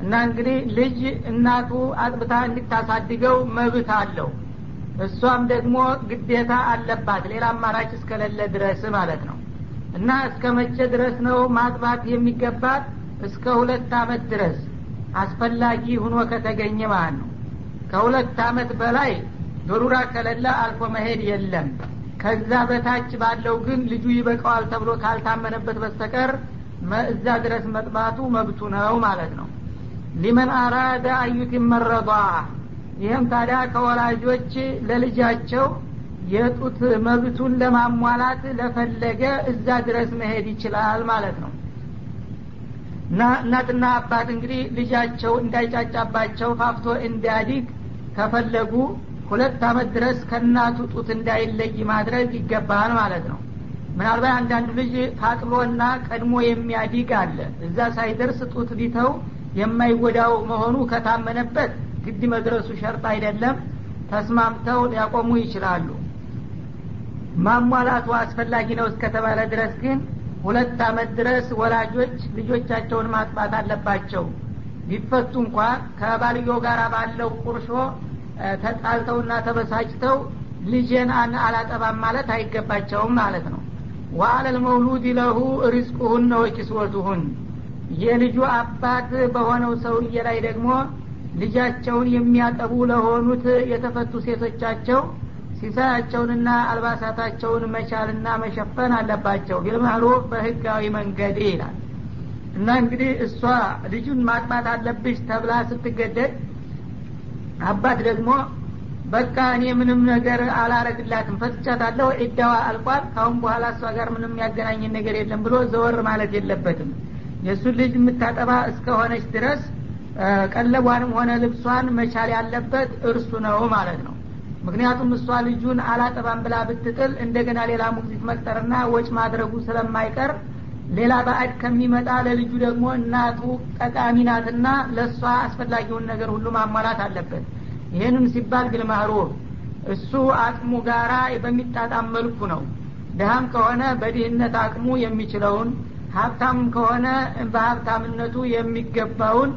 እና 0.00 0.12
እንግዲህ 0.26 0.56
ልጅ 0.78 0.98
እናቱ 1.30 1.70
አጥብታ 2.04 2.34
እንድታሳድገው 2.48 3.36
መብት 3.56 3.90
አለው። 3.98 4.28
እሷም 5.04 5.42
ደግሞ 5.52 5.76
ግዴታ 6.10 6.52
አለባት። 6.72 7.24
ሌላ 7.32 7.44
አማራጭ 7.54 7.90
እስከሌለ 7.98 8.40
ድረስ 8.54 8.82
ማለት 8.96 9.22
ነው። 9.30 9.38
እና 9.98 10.10
እስከ 10.28 10.52
መቼ 10.58 10.76
ድረስ 10.94 11.16
ነው 11.26 11.38
ማጥባት 11.56 12.02
የሚገባት? 12.12 12.84
እስከ 13.22 13.44
ሁለት 13.58 13.92
አመት 14.00 14.22
ድረስ 14.30 14.56
አስፈላጊ 15.16 15.84
ሁኖ 16.04 16.16
ከተገኘ 16.30 16.80
ማለት 16.92 17.16
ነው። 17.20 17.28
ከሁለት 17.90 18.38
አመት 18.46 18.70
በላይ 18.80 19.12
ዶሩራ 19.68 19.96
ከሌለ 20.12 20.46
አልፎ 20.62 20.88
መሄድ 20.94 21.20
የለም። 21.28 21.68
ከዛ 22.22 22.50
በታች 22.68 23.10
ባለው 23.22 23.56
ግን 23.66 23.80
ልጁ 23.90 24.04
ይበቀዋል 24.14 24.64
ተብሎ 24.72 24.90
ካልታመነበት 25.02 25.76
በስተቀር 25.82 26.30
እዛ 27.10 27.26
ድረስ 27.44 27.64
መጥባቱ 27.74 28.18
መብቱ 28.34 28.60
ነው 28.74 28.94
ማለት 29.06 29.32
ነው። 29.38 29.48
ሊመን 30.22 30.50
አራደ 30.58 31.06
አዩት 31.20 31.52
መረዷ። 31.70 32.10
ይህም 32.98 33.24
ታዲያ 33.30 33.58
ከወላጆች 33.72 34.52
ለልጃቸው 34.88 35.66
የጡት 36.34 36.78
መብቱን 37.06 37.52
ለማሟላት 37.60 38.42
ለፈለገ 38.58 39.22
እዛ 39.52 39.66
ድረስ 39.88 40.10
መሄድ 40.20 40.46
ይችላል 40.52 41.00
ማለት 41.10 41.36
ነው 41.42 41.50
እናትና 43.06 43.84
አባት 43.96 44.28
እንግዲህ 44.34 44.60
ልጃቸው 44.76 45.32
እንዳይጫጫባቸው 45.42 46.50
ፋፍቶ 46.60 46.86
እንዲያዲግ 47.08 47.64
ከፈለጉ 48.16 48.72
ሁለት 49.30 49.62
አመት 49.68 49.88
ድረስ 49.96 50.18
ከእናቱ 50.30 50.78
ጡት 50.92 51.08
እንዳይለይ 51.14 51.76
ማድረግ 51.90 52.28
ይገባል 52.38 52.90
ማለት 52.98 53.24
ነው። 53.32 53.38
ምናልባት 53.98 54.34
አንዳንድ 54.38 54.68
ልጅ 54.78 54.92
ታቅሎና 55.20 55.82
ቀድሞ 56.06 56.34
የሚያዲግ 56.44 57.10
አለ። 57.20 57.38
እዛ 57.66 57.78
ሳይደርስ 57.96 58.40
ጡት 58.54 58.70
ቢተው 58.80 59.10
የማይጎዳው 59.60 60.32
መሆኑ 60.50 60.76
ከታመነበት 60.92 61.72
ግድ 62.06 62.22
መድረሱ 62.32 62.68
ሸርጥ 62.80 63.04
አይደለም። 63.12 63.56
ተስማምተው 64.10 64.80
ሊያቆሙ 64.92 65.30
ይችላሉ። 65.42 65.86
ማሟላቱ 67.44 68.08
አስፈላጊ 68.18 68.68
ነው 68.80 68.86
እስከተባለ 68.90 69.38
ድረስ 69.52 69.72
ግን 69.84 69.98
ሁለት 70.44 70.80
አመት 70.86 71.10
ድረስ 71.18 71.46
ወላጆች 71.60 72.16
ልጆቻቸውን 72.36 73.06
ማጥባት 73.14 73.52
አለባቸው። 73.58 74.24
ቢፈቱ 74.88 75.32
እንኳ 75.42 75.58
ከባልየው 76.00 76.58
ጋር 76.64 76.80
ባለው 76.94 77.30
ቁርሾ 77.44 77.68
ተጣልተውና 78.62 79.32
ተበሳጭተው 79.46 80.16
ልጄን 80.66 81.10
አላጠባም 81.44 81.96
ማለት 82.04 82.28
አይገባቸውም 82.34 83.14
ማለት 83.20 83.46
ነው። 83.52 83.60
ወአለል 84.14 84.56
መውሉድ 84.64 85.04
ለሁ 85.18 85.38
ሪዝቁሁን 85.74 86.32
ወኪስወቱሁን 86.42 87.22
የልጁ 88.02 88.36
አባት 88.54 89.10
በሆነው 89.34 89.72
ሰውዬ 89.84 90.14
ላይ 90.28 90.38
ደግሞ 90.46 90.68
ልጃቸውን 91.40 92.08
የሚያጠቡ 92.14 92.72
ለሆኑት 92.90 93.44
የተፈቱ 93.72 94.12
ሴቶቻቸው 94.26 95.00
ሲሳያቸውንና 95.58 96.48
አልባሳታቸውን 96.70 97.64
መቻልና 97.74 98.26
መሸፈን 98.42 98.92
አለባቸው። 98.98 99.58
ቢልማዕሩፍ 99.64 100.22
በህጋዊ 100.30 100.82
መንገድ 100.96 101.38
ይላል። 101.44 101.76
እና 102.56 102.68
እንግዲህ 102.80 103.10
እሷ 103.24 103.40
ልጁን 103.92 104.20
ማጥባት 104.28 104.66
አለብሽ 104.72 105.16
ተብላ 105.28 105.52
ስትገደድ 105.70 106.34
አባት 107.68 107.98
ደግሞ 108.08 108.28
በቃ 109.14 109.36
እኔ 109.56 109.64
ምንም 109.78 110.00
ነገር 110.10 110.40
አላረግላትም 110.58 111.36
ፈትቻታለሁ 111.40 112.06
ዒዳዋ 112.20 112.52
አልቋል 112.68 113.02
ካሁን 113.12 113.36
በኋላ 113.42 113.64
እሷ 113.74 113.92
ጋር 113.96 114.08
ምንም 114.14 114.32
ያገናኝን 114.42 114.94
ነገር 114.98 115.16
የለም 115.18 115.42
ብሎ 115.46 115.56
ዘወር 115.72 115.98
ማለት 116.08 116.32
የለበትም። 116.36 116.90
የእሱን 117.46 117.74
ልጅ 117.80 117.92
የምታጠባ 117.98 118.50
እስከሆነች 118.70 119.24
ድረስ 119.34 119.62
ቀለቧንም 120.54 121.10
ሆነ 121.16 121.30
ልብሷን 121.42 121.86
መቻል 121.96 122.28
ያለበት 122.34 122.90
እርሱ 123.10 123.30
ነው 123.46 123.58
ማለት 123.74 124.00
ነው 124.06 124.13
ምክንያቱም 124.66 125.10
እሷ 125.16 125.38
ልጁን 125.46 125.78
አላጠባም 125.90 126.42
ብላ 126.44 126.56
ብትጥል 126.68 127.12
እንደገና 127.24 127.60
ሌላ 127.70 127.84
ሙግዚት 127.96 128.22
መቅጠርና 128.28 128.74
ወጭ 128.92 129.08
ማድረጉ 129.18 129.52
ስለማይቀር 129.66 130.32
ሌላ 130.96 131.12
ባዕድ 131.26 131.52
ከሚመጣ 131.60 132.08
ለልጁ 132.26 132.52
ደግሞ 132.64 132.84
እናቱ 132.98 133.40
ጠቃሚ 133.78 134.16
ናትና 134.28 134.66
ለእሷ 134.96 135.22
አስፈላጊውን 135.44 136.08
ነገር 136.12 136.28
ሁሉ 136.34 136.46
ማሟላት 136.56 137.00
አለበት። 137.06 137.44
ይህንም 137.94 138.24
ሲባል 138.34 138.66
ቢልማዕሩፍ 138.72 139.30
እሱ 139.92 140.12
አቅሙ 140.42 140.72
ጋራ 140.86 141.12
በሚጣጣም 141.42 142.06
መልኩ 142.16 142.38
ነው። 142.52 142.62
ድሃም 143.18 143.44
ከሆነ 143.52 143.82
በድህነት 144.00 144.54
አቅሙ 144.62 144.86
የሚችለውን 145.02 145.68
ሀብታም 146.16 146.58
ከሆነ 146.74 147.06
በሀብታምነቱ 147.52 148.34
የሚገባውን 148.54 149.50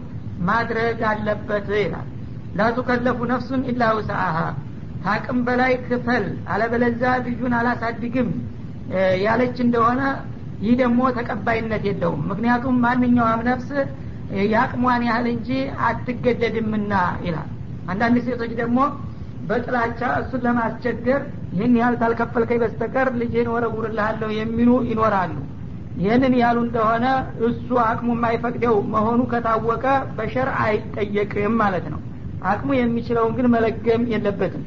ማድረግ 0.48 1.00
አለበት 1.12 1.68
ይላል። 1.78 2.08
ላቱከለፉ 2.58 3.20
ነፍሱን 3.32 3.62
ኢላ 3.72 3.84
ውስአሃ 3.98 4.38
ታቅም 5.08 5.38
በላይ 5.48 5.74
ክፈል 5.86 6.24
አለበለዛ 6.52 7.02
ልጁን 7.26 7.54
አላሳድግም 7.58 8.30
ያለች 9.24 9.58
እንደሆነ 9.66 10.02
ይህ 10.62 10.74
ደግሞ 10.82 11.00
ተቀባይነት 11.18 11.84
የለውም። 11.88 12.22
ምክንያቱም 12.30 12.76
ማንኛውም 12.84 13.42
ነፍስ 13.48 13.70
የአቅሟን 14.46 15.04
ያህል 15.08 15.28
እንጂ 15.34 15.50
አትገደድምና 15.88 16.94
ይላል። 17.26 17.50
አንዳንድ 17.92 18.18
ሴቶች 18.26 18.52
ደግሞ 18.62 18.80
በጥላቻ 19.50 20.00
እሱን 20.22 20.42
ለማስቸገር 20.46 21.22
ይህን 21.54 21.76
ያህል 21.80 21.96
ታልከፈልከኝ 22.02 22.60
በስተቀር 22.64 23.10
ልጅህን 23.20 23.52
ወረጉርልሃለሁ 23.54 24.30
የሚሉ 24.38 24.72
ይኖራሉ። 24.90 25.36
ይህንን 25.98 26.34
ያሉ 26.42 26.58
እንደሆነ 26.66 27.06
እሱ 27.48 27.70
አቅሙ 27.86 28.10
የማይፈቅደው 28.16 28.76
መሆኑ 28.94 29.22
ከታወቀ 29.32 29.86
በሸር 30.18 30.50
አይጠየቅም 30.64 31.56
ማለት 31.62 31.86
ነው። 31.94 32.02
አቅሙ 32.46 32.70
የሚችለውን 32.78 33.32
ግን 33.38 33.48
መለገም 33.54 34.02
የለበትም 34.14 34.66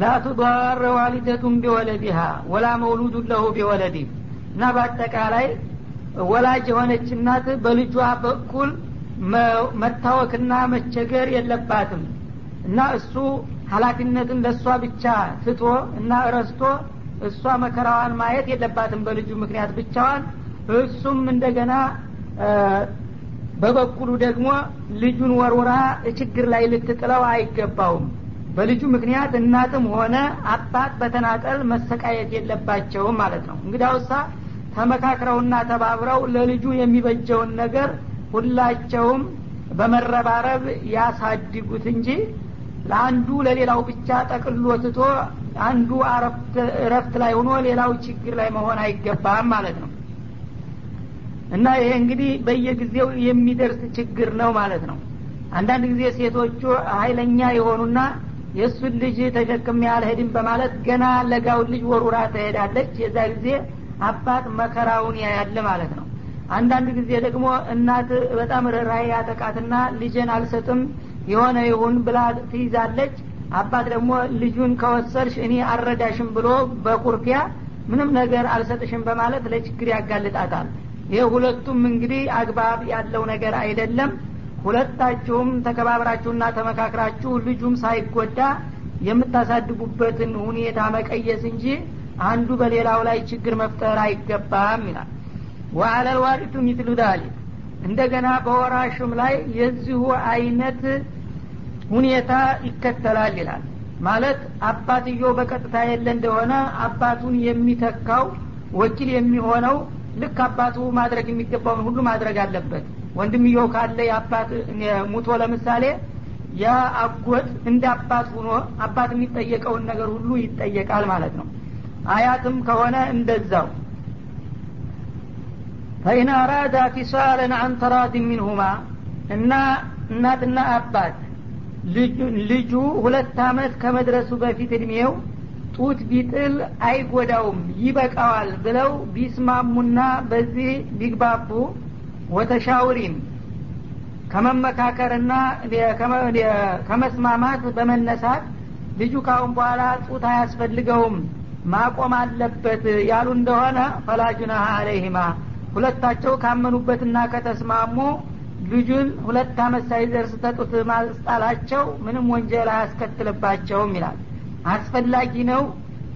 ላቱዳረ 0.00 0.82
ዋሊደቱን 0.96 1.54
ቢወለዲሃ 1.62 2.18
ወላ 2.52 2.66
መውሉዱን 2.82 3.26
ለሁ 3.32 3.44
ቢወለዲህ 3.56 4.06
እና 4.54 4.62
በአጠቃላይ 4.76 5.46
ወላጅ 6.30 6.64
የሆነች 6.70 7.06
እናት 7.16 7.46
በልጇ 7.64 7.94
በኩል 8.24 8.70
መታወክና 9.82 10.52
መቸገር 10.72 11.28
የለባትም። 11.34 12.02
እና 12.64 12.78
እሱ 12.98 13.14
ሀላፊነትን 13.72 14.40
ለእሷ 14.44 14.74
ብቻ 14.82 15.04
ትቶ 15.44 15.62
እና 16.00 16.12
እረስቶ 16.28 16.62
እሷ 17.28 17.42
መከራዋን 17.64 18.14
ማየት 18.20 18.46
የለባትም 18.52 19.02
በልጁ 19.06 19.30
ምክንያት 19.42 19.70
ብቻዋን። 19.78 20.22
እሱም 20.78 21.20
እንደገና 21.32 21.72
በበኩሉ 23.62 24.10
ደግሞ 24.24 24.48
ልጁን 25.00 25.32
ወርውራ 25.38 25.72
ችግር 26.18 26.46
ላይ 26.52 26.64
ልትጥለው 26.72 27.22
አይገባውም 27.30 28.06
በልጁ 28.56 28.82
ምክንያት 28.94 29.32
እናትም 29.38 29.84
ሆነ 29.92 30.16
አባት 30.54 30.92
በተናጠል 31.00 31.58
መሰቃየት 31.70 32.30
የለባቸውም 32.36 33.16
ማለት 33.22 33.44
ነው። 33.50 33.56
እንግዲያውሳ 33.64 34.10
ተመካክረውና 34.74 35.54
ተባብረው 35.70 36.20
ለልጁ 36.34 36.64
የሚበጀውን 36.78 37.50
ነገር 37.62 37.88
ሁላቸውም 38.34 39.22
በመረባረብ 39.78 40.62
ያሳድጉት 40.94 41.84
እንጂ 41.92 42.08
ለአንዱ 42.84 43.28
ለሌላው 43.46 43.80
ብቻ 43.88 44.08
ጠቅሎ 44.30 44.64
ትቶ 44.84 44.98
አንዱ 45.66 45.90
እረፍት 46.82 47.14
ላይ 47.22 47.32
ሆኖ 47.38 47.50
ሌላው 47.66 47.90
ችግር 48.06 48.34
ላይ 48.40 48.48
መሆን 48.56 48.78
አይገባም 48.84 49.46
ማለት 49.54 49.76
ነው። 49.82 49.90
እና 51.56 51.66
ይሄ 51.78 51.88
እንግዲህ 52.00 52.30
በየጊዜው 52.46 53.08
የሚደርስ 53.26 53.80
ችግር 53.96 54.28
ነው 54.40 54.50
ማለት 54.58 54.84
ነው። 54.90 54.98
አንዳንድ 55.52 55.84
ጊዜ 55.90 56.02
ሴቶቹ 56.18 56.60
ሀይለኛ 56.94 57.40
የሆኑና 57.56 57.98
የእሱን 58.54 58.94
ልጅ 59.02 59.18
ተሸክሜ 59.36 59.82
አልሄድም 59.92 60.30
በማለት 60.34 60.72
ገና 60.86 61.04
ለጋውን 61.30 61.70
ልጅ 61.72 61.82
ወሩራ 61.90 62.16
ትሄዳለች። 62.32 62.92
የዛ 63.02 63.18
ጊዜ 63.34 63.48
አባት 64.08 64.44
መከራውን 64.58 65.16
ያያለ 65.22 65.56
ማለት 65.68 65.92
ነው። 65.98 66.06
አንዳንድ 66.50 66.88
ጊዜ 66.98 67.10
ደግሞ 67.26 67.44
እናት 67.74 68.08
በጣም 68.38 68.64
ርኅራሄ 68.74 69.02
ያጠቃትና 69.12 69.74
ልጅን 70.00 70.30
አልሰጥም 70.34 70.80
የሆነ 71.26 71.58
ይሁን 71.68 71.96
ብላ 72.06 72.18
ትይዛለች። 72.50 73.14
አባት 73.54 73.86
ደግሞ 73.92 74.10
ልጁን 74.42 74.72
ከወሰድሽ 74.80 75.34
እኔ 75.46 75.54
አረዳሽም 75.72 76.28
ብሎ 76.36 76.48
በቁርፊያ 76.84 77.38
ምንም 77.88 78.10
ነገር 78.18 78.44
አልሰጥሽም 78.54 79.02
በማለት 79.08 79.44
ለችግር 79.52 79.88
ያጋልጣታል። 79.94 80.68
ይህ 81.10 81.24
ሁለቱም 81.32 81.80
እንግዲህ 81.88 82.22
አግባብ 82.36 82.80
ያለው 82.92 83.22
ነገር 83.32 83.54
አይደለም 83.62 84.10
ሁለታችሁም 84.64 85.48
ተከባብራችሁና 85.66 86.44
ተመካክራችሁ 86.56 87.32
ልጁም 87.46 87.74
ሳይጎዳ 87.82 88.40
የምታሳድጉበትን 89.08 90.32
ሁኔታ 90.42 90.80
መቀየስ 90.94 91.42
እንጂ 91.50 91.64
አንዱ 92.26 92.48
በሌላው 92.60 93.00
ላይ 93.08 93.18
ችግር 93.30 93.54
መፍጠር 93.62 93.98
አይገባም 94.04 94.82
ይላል። 94.88 95.08
ወአለል 95.78 96.18
ዋሪቱ 96.24 96.54
ሚትሉ 96.66 96.90
ዳሊክ 97.00 97.34
እንደገና 97.86 98.28
በወራሹም 98.44 99.12
ላይ 99.20 99.34
የዚሁ 99.58 100.02
አይነት 100.28 100.82
ሁኔታ 101.92 102.32
ይከተላል 102.66 103.34
ይላል። 103.40 103.62
ማለት 104.00 104.38
አባትዮ 104.68 105.32
በቀጥታ 105.38 105.76
የለ 105.88 106.06
እንደሆነ 106.16 106.52
አባቱን 106.86 107.34
የሚተካው 107.46 108.24
ወኪል 108.74 109.10
የሚሆነው 109.16 109.76
ልክ 110.22 110.38
አባቱ 110.46 110.76
ማድረግ 110.98 111.26
የሚገባውን 111.30 111.84
ሁሉ 111.86 111.98
ማድረግ 112.08 112.36
አለበት 112.44 112.86
ወንድምየው 113.18 113.66
ካለ 113.74 113.98
የአባት 114.08 114.50
ሙቶ 115.12 115.36
ለምሳሌ 115.40 115.84
ያ 116.62 116.66
አጎት 117.02 117.48
እንደ 117.70 117.84
አባት 117.94 118.26
ሁኖ 118.36 118.48
አባት 118.86 119.10
የሚጠየቀውን 119.14 119.84
ነገር 119.90 120.08
ሁሉ 120.14 120.30
ይጠየቃል 120.42 121.04
ማለት 121.12 121.34
ነው። 121.40 121.46
አያትም 122.12 122.56
ከሆነ 122.66 122.96
እንደዛው። 123.14 123.68
ፈኢን 126.04 126.30
አራዳ 126.36 126.76
ፊሳለን 126.94 127.52
አን 127.58 127.74
ተራድ 127.80 128.14
ሚንሁማ 128.28 128.62
እና 129.34 129.52
እናትና 130.12 130.58
አባት 130.72 131.18
ልጁ 132.50 132.72
ሁለት 133.04 133.38
አመት 133.46 133.72
ከመድረሱ 133.82 134.30
በፊት 134.42 134.72
እድሜው 134.76 135.12
ጡት 135.76 136.00
ቢጥል 136.10 136.54
አይጎዳውም 136.86 137.60
ይበቃዋል 137.84 138.50
ብለው 138.64 138.90
ቢስማሙና 139.14 139.98
በዚህ 140.30 140.70
ቢግባቡ 140.98 141.48
ወተሻውሪን 142.32 143.14
ከመመካከርና 144.32 145.32
ከመስማማት 146.88 147.62
በመነሳት 147.76 148.44
ልጁ 149.00 149.14
ካሁን 149.26 149.50
በኋላ 149.56 149.82
ጡት 150.06 150.24
አያስፈልገውም 150.30 151.16
ማቆም 151.72 152.12
አለበት 152.18 152.84
ያሉ 153.10 153.28
እንደሆነ 153.38 153.78
ፈላጁናሃ 154.06 154.64
አለይህማ 154.78 155.18
ሁለታቸው 155.74 156.32
ካመኑበትና 156.42 157.18
ከተስማሙ 157.32 157.96
ልጁን 158.72 159.08
ሁለት 159.26 159.56
አመት 159.64 159.84
ሳይደርስ 159.90 160.32
ተጡት 160.42 160.72
ማስጣላቸው 160.90 161.84
ምንም 162.04 162.26
ወንጀል 162.34 162.68
አያስከትልባቸውም 162.74 163.92
ይላል። 163.98 164.18
አስፈላጊ 164.72 165.34
ነው 165.50 165.62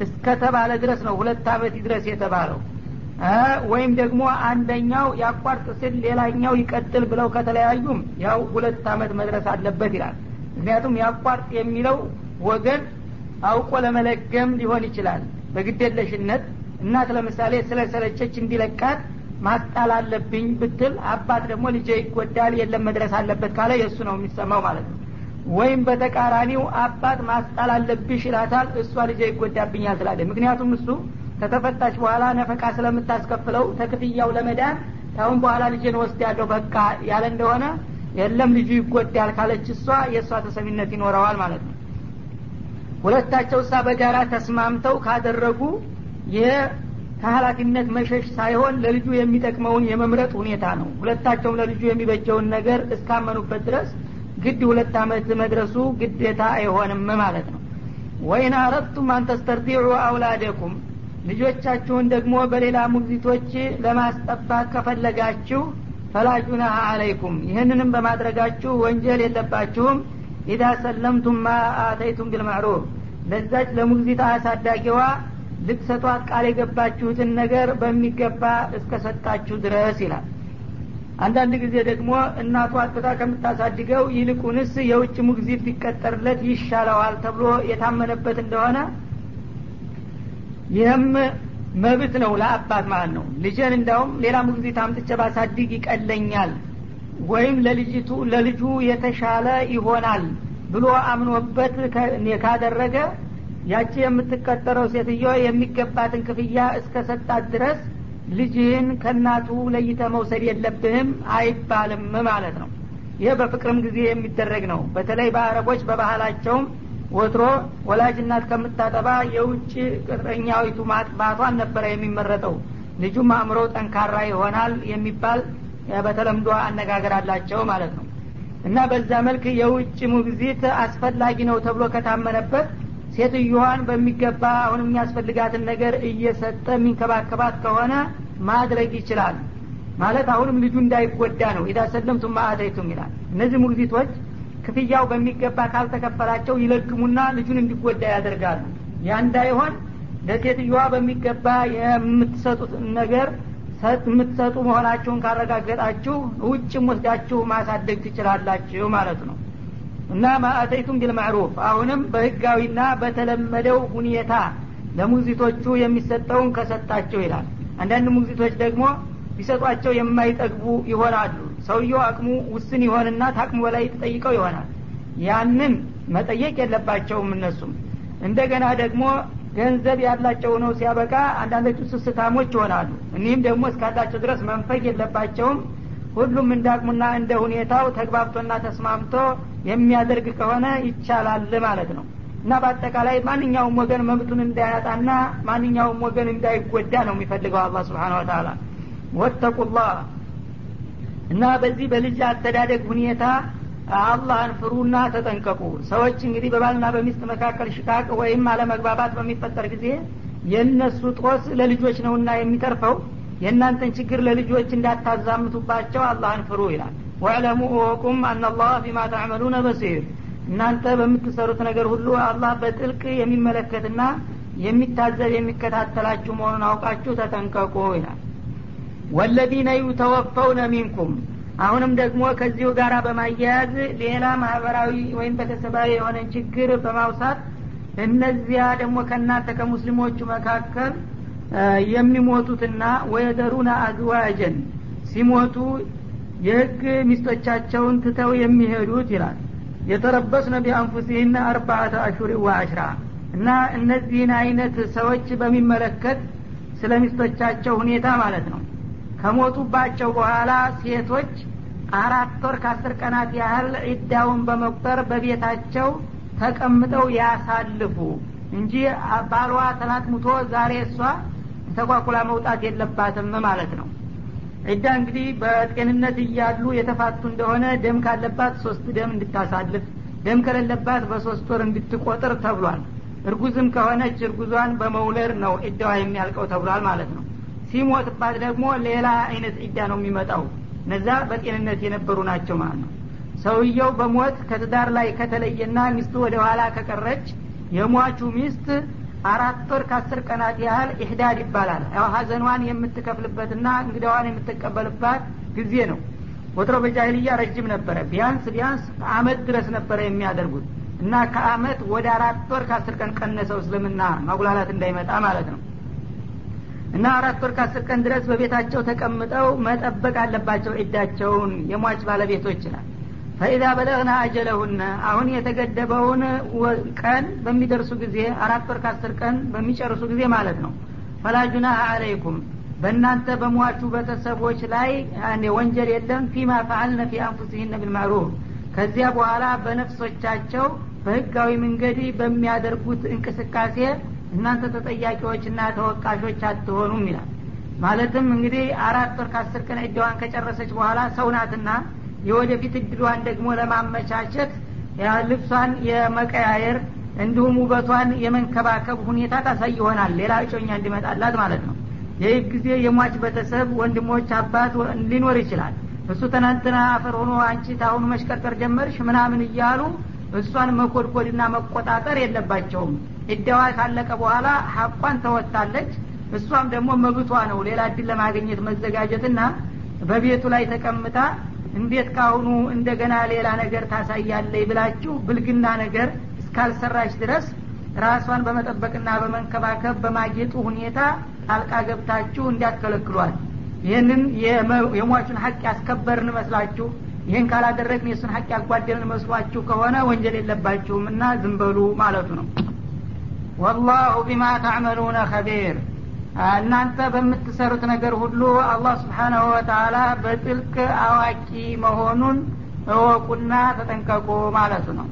እስከተባለ 0.04 0.70
ድረስ 0.82 1.00
ነው 1.06 1.14
ሁለት 1.20 1.46
አመት 1.54 1.74
ይድረስ 1.78 2.04
የተባለው 2.10 2.58
ወይም 3.70 3.92
ደግሞ 3.98 4.20
አንደኛው 4.48 5.06
ያቋርጥ 5.20 5.66
ስል 5.80 5.94
ሌላኛው 6.04 6.54
ይቀጥል 6.60 7.04
ብለው 7.10 7.28
ከተለያዩም 7.34 8.00
ያው 8.24 8.40
ሁለት 8.52 8.84
አመት 8.92 9.12
መድረስ 9.20 9.46
አለበት 9.52 9.92
ይላል። 9.96 10.16
ምክንያቱም 10.56 10.94
ያቋርጥ 11.02 11.48
የሚለው 11.58 11.96
ወገን 12.48 12.82
አውቆ 13.48 13.70
ለመለገም 13.84 14.50
ሊሆን 14.60 14.84
ይችላል። 14.88 15.22
በግደለሽነት 15.54 16.44
እናት 16.80 17.08
ለምሳሌ 17.16 17.54
ስለሰለቸች 17.68 18.34
እንዲለቃት 18.42 19.00
ማስጣል 19.46 19.90
አለብኝ 19.96 20.46
ብትል 20.60 20.94
አባት 21.12 21.42
ደግሞ 21.50 21.66
ልጄ 21.76 21.88
ይጎዳል 21.98 22.52
የለም 22.60 22.84
መድረስ 22.88 23.12
አለበት 23.18 23.52
ካለ 23.58 23.72
የእሱ 23.80 23.98
ነው 24.08 24.14
የሚሰማው 24.18 24.60
ማለት 24.66 24.86
ነው። 24.90 24.98
ወይም 25.56 25.80
በተቃራኒው 25.88 26.62
አባት 26.84 27.18
ማስጣል 27.28 27.70
አለብሽ 27.74 28.22
ይላታል 28.28 28.68
እሷ 28.82 29.04
ልጄ 29.10 29.20
ይጎዳብኛል 29.30 29.98
ትላለች። 30.00 30.28
ምክንያቱም 30.30 30.70
እሱ 30.78 30.88
ከተፈታች 31.40 31.94
በኋላ 32.00 32.24
ነፈቃ 32.38 32.62
ስለምታስከፍለው 32.76 33.64
ተክፍያው 33.78 34.30
ለመዳን 34.36 34.76
ካሁን 35.16 35.38
በኋላ 35.42 35.64
ልጄን 35.74 35.96
ወስድ 36.00 36.20
ያለው 36.26 36.46
በቃ 36.52 36.74
ያለ 37.08 37.24
እንደሆነ 37.32 37.64
የለም 38.18 38.50
ልጁ 38.56 38.70
ይጎዳል 38.78 39.30
ካለች 39.36 39.66
እሷ 39.74 39.86
የእሷ 40.14 40.40
ተሰሚነት 40.46 40.90
ይኖረዋል 40.96 41.36
ማለት 41.42 41.62
ነው። 41.66 41.74
ሁለታቸው 43.04 43.58
እሳ 43.64 43.80
በጋራ 43.86 44.18
ተስማምተው 44.32 44.96
ካደረጉ 45.04 45.60
ይህ 46.34 46.54
ከሀላፊነት 47.20 47.88
መሸሽ 47.96 48.24
ሳይሆን 48.38 48.74
ለልጁ 48.82 49.06
የሚጠቅመውን 49.18 49.84
የመምረጥ 49.90 50.32
ሁኔታ 50.40 50.64
ነው። 50.80 50.88
ሁለታቸውም 51.00 51.58
ለልጁ 51.60 51.82
የሚበጀውን 51.88 52.48
ነገር 52.56 52.80
እስካመኑበት 52.96 53.62
ድረስ 53.68 53.88
ግድ 54.44 54.60
ሁለት 54.70 54.96
አመት 55.02 55.28
መድረሱ 55.40 55.76
ግዴታ 56.00 56.42
አይሆንም 56.56 57.04
ማለት 57.22 57.46
ነው። 57.54 57.60
ወይን 58.26 58.54
አረድቱም 58.60 59.08
አንተስተርዲዑ 59.16 59.88
አውላደኩም 60.02 60.74
ልጆቻችሁን 61.28 62.06
ደግሞ 62.12 62.34
በሌላ 62.50 62.78
ሙግዚቶች 62.92 63.48
ለማስጠባት 63.84 64.66
ከፈለጋችሁ 64.74 65.62
ፈላጁናሃ 66.12 66.76
አለይኩም 66.90 67.36
ይህንንም 67.48 67.88
በማድረጋችሁ 67.94 68.72
ወንጀል 68.82 69.20
የለባችሁም። 69.24 69.98
ኢዛ 70.48 70.64
ሰለምቱም 70.82 71.38
ማ 71.44 71.54
አተይቱም 71.84 72.28
ቢልማዕሩፍ 72.32 72.82
ለዛች 73.30 73.68
ለሙግዚት 73.78 74.20
አሳዳጊዋ 74.26 75.00
ልትሰጧት 75.66 76.22
ቃል 76.28 76.44
የገባችሁትን 76.48 77.30
ነገር 77.38 77.68
በሚገባ 77.80 78.42
እስከሰጣችሁ 78.78 79.56
ድረስ 79.64 79.98
ይላል። 80.04 80.24
አንዳንድ 81.18 81.54
ጊዜ 81.62 81.74
ደግሞ 81.88 82.10
እናቱ 82.42 82.72
አጥታ 82.82 83.06
ከምታሳድገው 83.18 84.04
ይልቁንስ 84.16 84.72
የውጭ 84.88 85.16
ሙግዚት 85.28 85.60
ቢቀጠርለት 85.66 86.40
ይሻለዋል 86.48 87.14
ተብሎ 87.22 87.46
የታመነበት 87.70 88.38
እንደሆነ 88.44 88.78
ይህም 90.74 91.04
መብት 91.82 92.14
ነው 92.22 92.32
ለአባት 92.40 92.84
ማለት 92.92 93.12
ነው። 93.16 93.24
ልጅን 93.44 93.72
እንዳውም 93.78 94.12
ሌላ 94.24 94.36
ሙግዚት 94.46 94.78
አምጥቼ 94.82 95.08
ባሳድግ 95.20 95.70
ይቀለኛል 95.76 96.52
ወይም 97.28 97.56
ለልጅቱ 97.66 98.10
ለልጁ 98.32 98.60
የተሻለ 98.88 99.46
ይሆናል 99.74 100.24
ብሎ 100.72 100.86
አምኖበት 101.10 101.74
ካደረገ 102.44 102.96
ያቺ 103.66 103.94
የምትቀጠረው 104.02 104.86
ሴትዮ 104.92 105.26
የሚገባትን 105.44 106.24
ክፍያ 106.26 106.66
እስከ 106.78 107.02
ሰጣት 107.08 107.44
ድረስ 107.54 107.78
ልጅህን 108.36 108.88
ከእናቱ 109.02 109.48
ለይተ 109.74 110.02
መውሰድ 110.14 110.42
የለብህም 110.48 111.08
አይባልም 111.36 112.04
ማለት 112.28 112.56
ነው። 112.62 112.68
ይህ 113.20 113.34
በፍቅርም 113.40 113.78
ጊዜ 113.84 113.98
የሚደረግ 114.06 114.64
ነው። 114.72 114.80
በተለይ 114.94 115.28
በአረቦች 115.36 115.80
በባህላቸውም 115.88 116.64
ወትሮ 117.16 117.42
ወላጅ 117.88 118.16
እናት 118.22 118.44
ከምታጠባ 118.50 119.08
የውጭ 119.34 119.72
ቅጥረኛዊቱ 120.06 120.78
ማጥባቷን 120.90 121.54
ነበረ 121.60 121.84
የሚመረጠው። 121.90 122.54
ልጁም 123.02 123.30
አእምሮ 123.36 123.58
ጠንካራ 123.72 124.16
ይሆናል 124.28 124.74
የሚባል 124.90 125.40
በተለምዶ 126.06 126.48
አነጋገር 126.60 127.12
አላቸው 127.18 127.60
ማለት 127.70 127.92
ነው። 127.98 128.04
እና 128.66 128.78
በዛ 128.90 129.10
መልክ 129.26 129.44
የውጭ 129.58 129.98
ሙግዚት 130.14 130.62
አስፈላጊ 130.82 131.38
ነው 131.50 131.56
ተብሎ 131.66 131.84
ከታመነበት 131.94 132.68
ሴትዮዋን 133.16 133.80
በሚገባ 133.88 134.44
አሁን 134.64 134.80
የሚያስፈልጋትን 134.84 135.62
ነገር 135.70 135.94
እየሰጠ 136.08 136.66
የሚንከባከባት 136.74 137.54
ከሆነ 137.64 137.92
ማድረግ 138.48 138.90
ይችላል። 138.98 139.36
ማለት 139.98 140.26
አሁንም 140.32 140.56
ልጁ 140.64 140.74
እንዳይጎዳ 140.82 141.42
ነው። 141.56 141.64
ኢዳ 141.70 141.80
ሰለምቱም 141.92 142.34
ማአተይቱም 142.38 142.88
ይላል። 142.92 143.12
እነዚህ 143.34 143.58
ሙግዚቶች 143.62 144.10
ክፍያው 144.66 145.04
በሚገባ 145.10 145.58
ካልተከፈላቸው 145.72 146.54
ይለግሙና 146.62 147.18
ልጁን 147.36 147.58
እንዲጎዳ 147.62 148.02
ያደርጋሉ። 148.14 148.62
ያ 149.08 149.18
እንዳይሆን 149.24 149.72
ለሴትዮዋ 150.28 150.80
በሚገባ 150.92 151.46
የምትሰጡት 151.76 152.72
ነገር 152.98 153.28
የምትሰጡ 154.04 154.54
መሆናችሁን 154.66 155.18
ካረጋገጣችሁ 155.24 156.14
ውጭም 156.46 156.86
ወስዳችሁ 156.90 157.38
ማሳደግ 157.50 157.98
ትችላላችሁ 158.04 158.86
ማለት 158.94 159.20
ነው። 159.28 159.36
እና 160.10 160.24
ማአተይቱም 160.42 161.00
ቢልማዕሩፍ 161.00 161.54
አሁንም 161.68 162.00
በህጋዊና 162.12 162.80
በተለመደው 163.00 163.78
ሁኔታ 163.94 164.32
ለሙግዚቶቹ 164.98 165.64
የሚሰጠውን 165.82 166.50
ከሰጣቸው 166.56 167.20
ይላል። 167.24 167.46
አንዳንድ 167.80 168.08
ሙግዚቶች 168.16 168.54
ደግሞ 168.62 168.84
ቢሰጧቸው 169.36 169.92
የማይጠግቡ 169.98 170.64
ይሆናሉ 170.92 171.34
ሰውየው 171.66 172.00
አቅሙ 172.04 172.26
ውስን 172.54 172.82
ይሆንና 172.86 173.22
ታቅሙ 173.36 173.60
በላይ 173.64 173.84
ተጠይቀው 173.92 174.34
ይሆናል። 174.36 174.66
ያንን 175.26 175.74
መጠየቅ 176.14 176.54
የለባቸውም 176.62 177.30
እነሱም። 177.36 177.72
እንደገና 178.26 178.64
ደግሞ 178.82 179.02
ገንዘብ 179.56 179.98
ያላቸው 180.06 180.52
ነው 180.62 180.70
ሲያበቃ 180.78 181.12
አንዳንዶቹ 181.42 181.78
ስስታሞች 181.92 182.50
ይሆናሉ። 182.56 182.88
እኒህም 183.16 183.40
ደግሞ 183.46 183.62
እስካላቸው 183.70 184.18
ድረስ 184.24 184.40
መንፈግ 184.50 184.82
የለባቸውም። 184.88 185.58
ሁሉም 186.16 186.48
እንዳቅሙና 186.56 187.04
እንደ 187.18 187.32
ሁኔታው 187.42 187.86
ተግባብቶና 187.96 188.52
ተስማምቶ 188.66 189.14
የሚያደርግ 189.70 190.26
ከሆነ 190.38 190.66
ይቻላል 190.86 191.52
ማለት 191.66 191.90
ነው። 191.98 192.04
እና 192.42 192.58
በአጠቃላይ 192.62 193.16
ማንኛውም 193.28 193.78
ወገን 193.80 194.02
መብቱን 194.08 194.40
እንዳያጣና 194.44 195.10
ማንኛውም 195.48 196.02
ወገን 196.06 196.28
እንዳይጎዳ 196.34 196.94
ነው 197.08 197.14
የሚፈልገው 197.16 197.60
አላ 197.62 197.82
ስብሓን 197.88 198.14
ወተላ 198.18 198.48
ወተቁላህ 199.20 199.90
እና 201.30 201.44
በዚህ 201.62 201.86
በልጅ 201.92 202.18
አስተዳደግ 202.28 202.82
ሁኔታ 202.90 203.24
አላህን 204.02 204.52
ፍሩና 204.60 204.96
ተጠንቀቁ። 205.14 205.60
ሰዎች 205.90 206.18
እንግዲህ 206.28 206.50
በባልና 206.54 206.86
በሚስት 206.94 207.22
መካከል 207.32 207.68
ሽቃቅ 207.76 208.06
ወይም 208.20 208.44
አለመግባባት 208.52 209.12
በሚፈጠር 209.18 209.66
ጊዜ 209.74 209.86
የእነሱ 210.44 211.00
ጦስ 211.20 211.44
ለልጆች 211.60 211.96
ነውና 212.06 212.30
የሚተርፈው። 212.36 212.96
የእናንተን 213.40 213.90
ችግር 213.96 214.20
ለልጆች 214.26 214.68
እንዳታዛምቱባቸው 214.76 216.02
አላህን 216.06 216.44
ፍሩ 216.48 216.60
ይላል። 216.74 216.94
ወዕለሙ 217.20 217.60
እወቁም 217.72 218.20
አናላህ 218.30 218.72
ቢማ 218.84 219.00
ተዕመሉነ 219.12 219.56
በሲር። 219.66 220.02
እናንተ 220.48 220.84
በምትሰሩት 220.98 221.60
ነገር 221.68 221.86
ሁሉ 221.92 222.08
አላህ 222.26 222.52
በጥልቅ 222.60 223.02
የሚመለከትና 223.20 224.02
የሚታዘብ 224.58 225.30
የሚከታተላችሁ 225.36 226.32
መሆኑን 226.38 226.64
አውቃችሁ 226.68 227.14
ተጠንቀቁ 227.20 227.74
ይላል 227.96 228.18
ወለዚነ 229.10 229.68
ዩተወፈውነ 229.80 230.60
ሚንኩም። 230.72 231.12
አሁንም 231.58 231.92
ደግሞ 232.00 232.22
ከዚሁ 232.38 232.68
ጋር 232.78 232.92
በማያያዝ 233.04 233.72
ሌላ 234.00 234.24
ማህበራዊ 234.42 234.92
ወይም 235.18 235.34
ቤተሰባዊ 235.40 235.88
የሆነን 235.94 236.26
ችግር 236.34 236.70
በማውሳት 236.84 237.38
እነዚያ 238.04 238.62
ደግሞ 238.80 238.96
ከእናንተ 239.10 239.48
ከሙስሊሞቹ 239.58 240.18
መካከል 240.32 240.92
የሚሞቱትና 241.92 242.82
ወየደሩና 243.12 243.70
አዝዋጀን 243.84 244.56
ሲሞቱ 245.10 245.56
የህግ 246.46 246.80
ሚስቶቻቸውን 247.10 247.96
ትተው 248.04 248.30
የሚሄዱት 248.42 249.10
ይላል። 249.14 249.36
የተረበስነ 249.90 250.54
ቢአንፉሲህና 250.64 251.36
አርባአተ 251.50 251.94
አሹሪ 252.06 252.32
ወአሽራ 252.44 252.80
እና 253.36 253.48
እነዚህን 253.78 254.32
አይነት 254.40 254.76
ሰዎች 254.96 255.26
በሚመለከት 255.40 256.18
ስለ 256.80 256.92
ሚስቶቻቸው 257.04 257.74
ሁኔታ 257.82 258.06
ማለት 258.22 258.46
ነው 258.52 258.60
ከሞቱባቸው 259.20 260.10
በኋላ 260.16 260.50
ሴቶች 260.80 261.32
አራት 262.00 262.42
ወር 262.44 262.56
ከአስር 262.62 262.92
ቀናት 263.00 263.30
ያህል 263.40 263.68
ዒዳውን 263.90 264.40
በመቁጠር 264.48 265.00
በቤታቸው 265.10 265.88
ተቀምጠው 266.40 267.06
ያሳልፉ 267.16 267.98
እንጂ 268.56 268.72
ባሏ 269.30 269.52
ትናንት 269.80 270.06
ሙቶ 270.12 270.26
ዛሬ 270.52 270.72
እሷ 270.84 270.98
ተቋቁላ 271.76 272.16
መውጣት 272.30 272.60
የለባትም 272.66 273.30
ማለት 273.46 273.72
ነው። 273.78 273.86
ዒዳ 274.68 274.84
እንግዲህ 274.98 275.26
በጤንነት 275.40 276.16
እያሉ 276.24 276.64
የተፋቱ 276.78 277.22
እንደሆነ 277.30 277.64
ደም 277.84 277.98
ካለባት 278.04 278.54
ሶስት 278.64 278.84
ደም 278.96 279.10
እንድታሳልፍ 279.14 279.84
ደም 280.24 280.38
ከሌለባት 280.46 281.02
በሶስት 281.10 281.46
ወር 281.52 281.62
እንድትቆጥር 281.66 282.32
ተብሏል። 282.44 282.80
እርጉዝም 283.28 283.68
ከሆነች 283.74 284.18
እርጉዟን 284.28 284.72
በመውለድ 284.80 285.32
ነው 285.44 285.54
ዒዳዋ 285.66 285.92
የሚያልቀው 286.00 286.44
ተብሏል 286.52 286.82
ማለት 286.88 287.10
ነው 287.16 287.22
ሲሞትባት 287.70 288.34
ደግሞ 288.44 288.64
ሌላ 288.86 289.06
አይነት 289.28 289.56
ዒዳ 289.64 289.78
ነው 289.90 289.98
የሚመጣው። 290.00 290.42
እነዛ 290.84 291.08
በጤንነት 291.30 291.80
የነበሩ 291.86 292.18
ናቸው 292.28 292.56
ማለት 292.60 292.78
ነው። 292.82 292.90
ሰውየው 293.44 293.90
በሞት 293.98 294.36
ከትዳር 294.50 294.88
ላይ 294.96 295.08
ከተለየና 295.18 295.78
ሚስቱ 295.96 296.14
ወደ 296.24 296.36
ኋላ 296.44 296.62
ከቀረች 296.76 297.24
የሟቹ 297.76 298.28
ሚስት 298.36 298.66
አራት 299.30 299.70
ወር 299.72 299.82
ከአስር 299.90 300.20
ቀናት 300.28 300.56
ያህል 300.64 300.90
ኢህዳድ 301.04 301.38
ይባላል። 301.42 301.84
ያው 301.96 302.06
ሀዘኗን 302.14 302.62
የምትከፍልበትና 302.68 303.66
እንግዳዋን 303.84 304.28
የምትቀበልባት 304.30 305.22
ጊዜ 305.56 305.74
ነው። 305.90 305.98
ወትሮ 306.56 306.76
በጃሂልያ 306.84 307.30
ረጅም 307.40 307.66
ነበረ። 307.72 307.96
ቢያንስ 308.10 308.44
ቢያንስ 308.54 308.84
አመት 309.16 309.38
ድረስ 309.48 309.66
ነበረ 309.76 309.98
የሚያደርጉት 310.04 310.66
እና 311.02 311.14
ከአመት 311.34 311.80
ወደ 311.92 312.06
አራት 312.16 312.38
ወር 312.52 312.62
ከአስር 312.68 312.94
ቀን 313.00 313.10
ቀነሰው 313.18 313.58
እስልምና 313.62 314.02
ማጉላላት 314.28 314.70
እንዳይመጣ 314.74 315.10
ማለት 315.26 315.48
ነው 315.54 315.58
እና 316.96 317.06
አራት 317.18 317.38
ወር 317.44 317.52
ከአስር 317.56 317.82
ቀን 317.88 318.00
ድረስ 318.04 318.24
በቤታቸው 318.30 318.80
ተቀምጠው 318.88 319.48
መጠበቅ 319.66 320.14
አለባቸው 320.22 320.74
ዒዳቸውን 320.80 321.52
የሟች 321.72 322.02
ባለቤቶች 322.08 322.60
ይላል 322.68 322.84
ፈኢዛ 323.38 323.64
በለግና 323.78 324.10
አጀለሁነ 324.20 324.80
አሁን 325.08 325.26
የተገደበውን 325.32 326.22
ቀን 327.00 327.24
በሚደርሱ 327.44 327.90
ጊዜ 328.02 328.16
አራት 328.44 328.64
ወር 328.70 328.78
ከአስር 328.84 329.12
ቀን 329.20 329.36
በሚጨርሱ 329.52 330.02
ጊዜ 330.12 330.22
ማለት 330.34 330.58
ነው። 330.64 330.72
ፈላጁናህ 331.24 331.78
አለይኩም 331.86 332.36
በእናንተ 332.80 333.28
በሟቹ 333.42 333.80
ቤተሰቦች 333.94 334.60
ላይ 334.72 334.90
ወንጀል 335.56 335.90
የለም። 335.94 336.24
ፊማ 336.32 336.50
ፈአልነ 336.70 337.02
ፊ 337.10 337.20
አንፉሲህነ 337.26 337.74
ቢልማዕሩፍ 337.82 338.26
ከዚያ 338.74 339.06
በኋላ 339.16 339.44
በነፍሶቻቸው 339.64 340.66
በህጋዊ 341.04 341.50
መንገድ 341.64 341.98
በሚያደርጉት 342.18 343.02
እንቅስቃሴ 343.14 343.76
እናንተ 344.34 344.64
ተጠያቂዎችና 344.74 345.60
ተወቃሾች 345.76 346.40
አትሆኑም 346.48 347.04
ይላል። 347.10 347.28
ማለትም 347.80 348.26
እንግዲህ 348.34 348.66
አራት 348.86 349.14
ወር 349.18 349.28
ከአስር 349.32 349.62
ቀን 349.68 349.78
እድዋን 349.82 350.18
ከጨረሰች 350.20 350.70
በኋላ 350.76 351.00
ሰውናትና 351.16 351.68
የወደፊት 352.28 352.74
እድሏን 352.80 353.20
ደግሞ 353.26 353.46
ለማመቻቸት 353.58 354.52
ልብሷን 355.30 355.72
የመቀያየር 355.88 356.76
እንዲሁም 357.24 357.56
ውበቷን 357.60 358.08
የመንከባከብ 358.22 358.98
ሁኔታ 359.08 359.34
ታሳይ 359.46 359.72
ይሆናል። 359.78 360.12
ሌላ 360.20 360.32
እጮኛ 360.44 360.68
እንዲመጣላት 360.78 361.34
ማለት 361.42 361.62
ነው። 361.68 361.74
ይህ 362.22 362.36
ጊዜ 362.52 362.66
የሟች 362.84 363.14
ቤተሰብ 363.22 363.68
ወንድሞች 363.80 364.28
አባት 364.38 364.74
ሊኖር 365.10 365.36
ይችላል። 365.42 365.74
እሱ 366.12 366.22
ትናንትና 366.34 366.76
አፈር 366.90 367.14
ሆኖ 367.20 367.32
አንቺ 367.46 367.76
ታሁኑ 367.80 368.04
መሽቀርቀር 368.12 368.54
ጀመርሽ 368.60 368.96
ምናምን 369.08 369.40
እያሉ 369.46 369.80
እሷን 370.40 370.70
መኮድኮድና 370.78 371.42
መቆጣጠር 371.54 372.16
የለባቸውም 372.22 372.92
እደዋ 373.34 373.60
ካለቀ 373.76 374.10
በኋላ 374.20 374.48
ሀቋን 374.74 375.16
ተወጣለች። 375.24 375.90
እሷም 376.36 376.66
ደግሞ 376.72 376.90
መብቷ 377.02 377.32
ነው። 377.50 377.58
ሌላ 377.68 377.80
እድል 377.90 378.06
ለማግኘት 378.10 378.60
መዘጋጀትና 378.68 379.40
በቤቱ 380.08 380.44
ላይ 380.54 380.64
ተቀምጣ 380.72 381.16
እንዴት 381.78 382.08
ካሁኑ 382.16 382.46
እንደገና 382.74 383.14
ሌላ 383.32 383.48
ነገር 383.62 383.84
ታሳያለይ 383.90 384.62
ብላችሁ 384.70 385.14
ብልግና 385.26 385.66
ነገር 385.82 386.08
እስካልሰራች 386.40 387.14
ድረስ 387.22 387.46
ራሷን 388.04 388.44
በመጠበቅና 388.46 389.08
በመንከባከብ 389.22 389.96
በማጌጡ 390.04 390.54
ሁኔታ 390.66 390.98
ጣልቃ 391.48 391.72
ገብታችሁ 391.88 392.44
እንዲያትከለክሏል 392.52 393.32
ይህንን 393.86 394.22
የሟቹን 394.94 395.40
ሀቅ 395.44 395.58
ያስከበርን 395.68 396.30
መስላችሁ 396.36 396.86
ይህን 397.28 397.46
ካላደረግን 397.50 398.10
የእሱን 398.10 398.32
ሀቅ 398.34 398.48
ያጓደልን 398.54 399.10
መስሏችሁ 399.12 399.60
ከሆነ 399.68 399.96
ወንጀል 400.08 400.36
የለባችሁም 400.38 401.04
እና 401.12 401.22
ዝንበሉ 401.42 401.78
ማለቱ 402.00 402.28
ነው 402.40 402.46
ወላሁ 403.63 404.13
ቢማ 404.27 404.43
ታዕመሉነ 404.65 405.17
ከቢር 405.31 405.77
እናንተ 406.57 406.97
በምትሰሩት 407.13 407.83
ነገር 407.93 408.13
ሁሉ 408.21 408.41
አላህ 408.73 408.93
ስብሓናሁ 409.03 409.45
ወተላ 409.53 409.95
በጥልቅ 410.23 410.75
አዋቂ 411.07 411.49
መሆኑን 411.85 412.37
እወቁና 412.93 413.53
ተጠንቀቁ 413.79 414.27
ማለቱ 414.59 414.87
ነው 414.99 415.09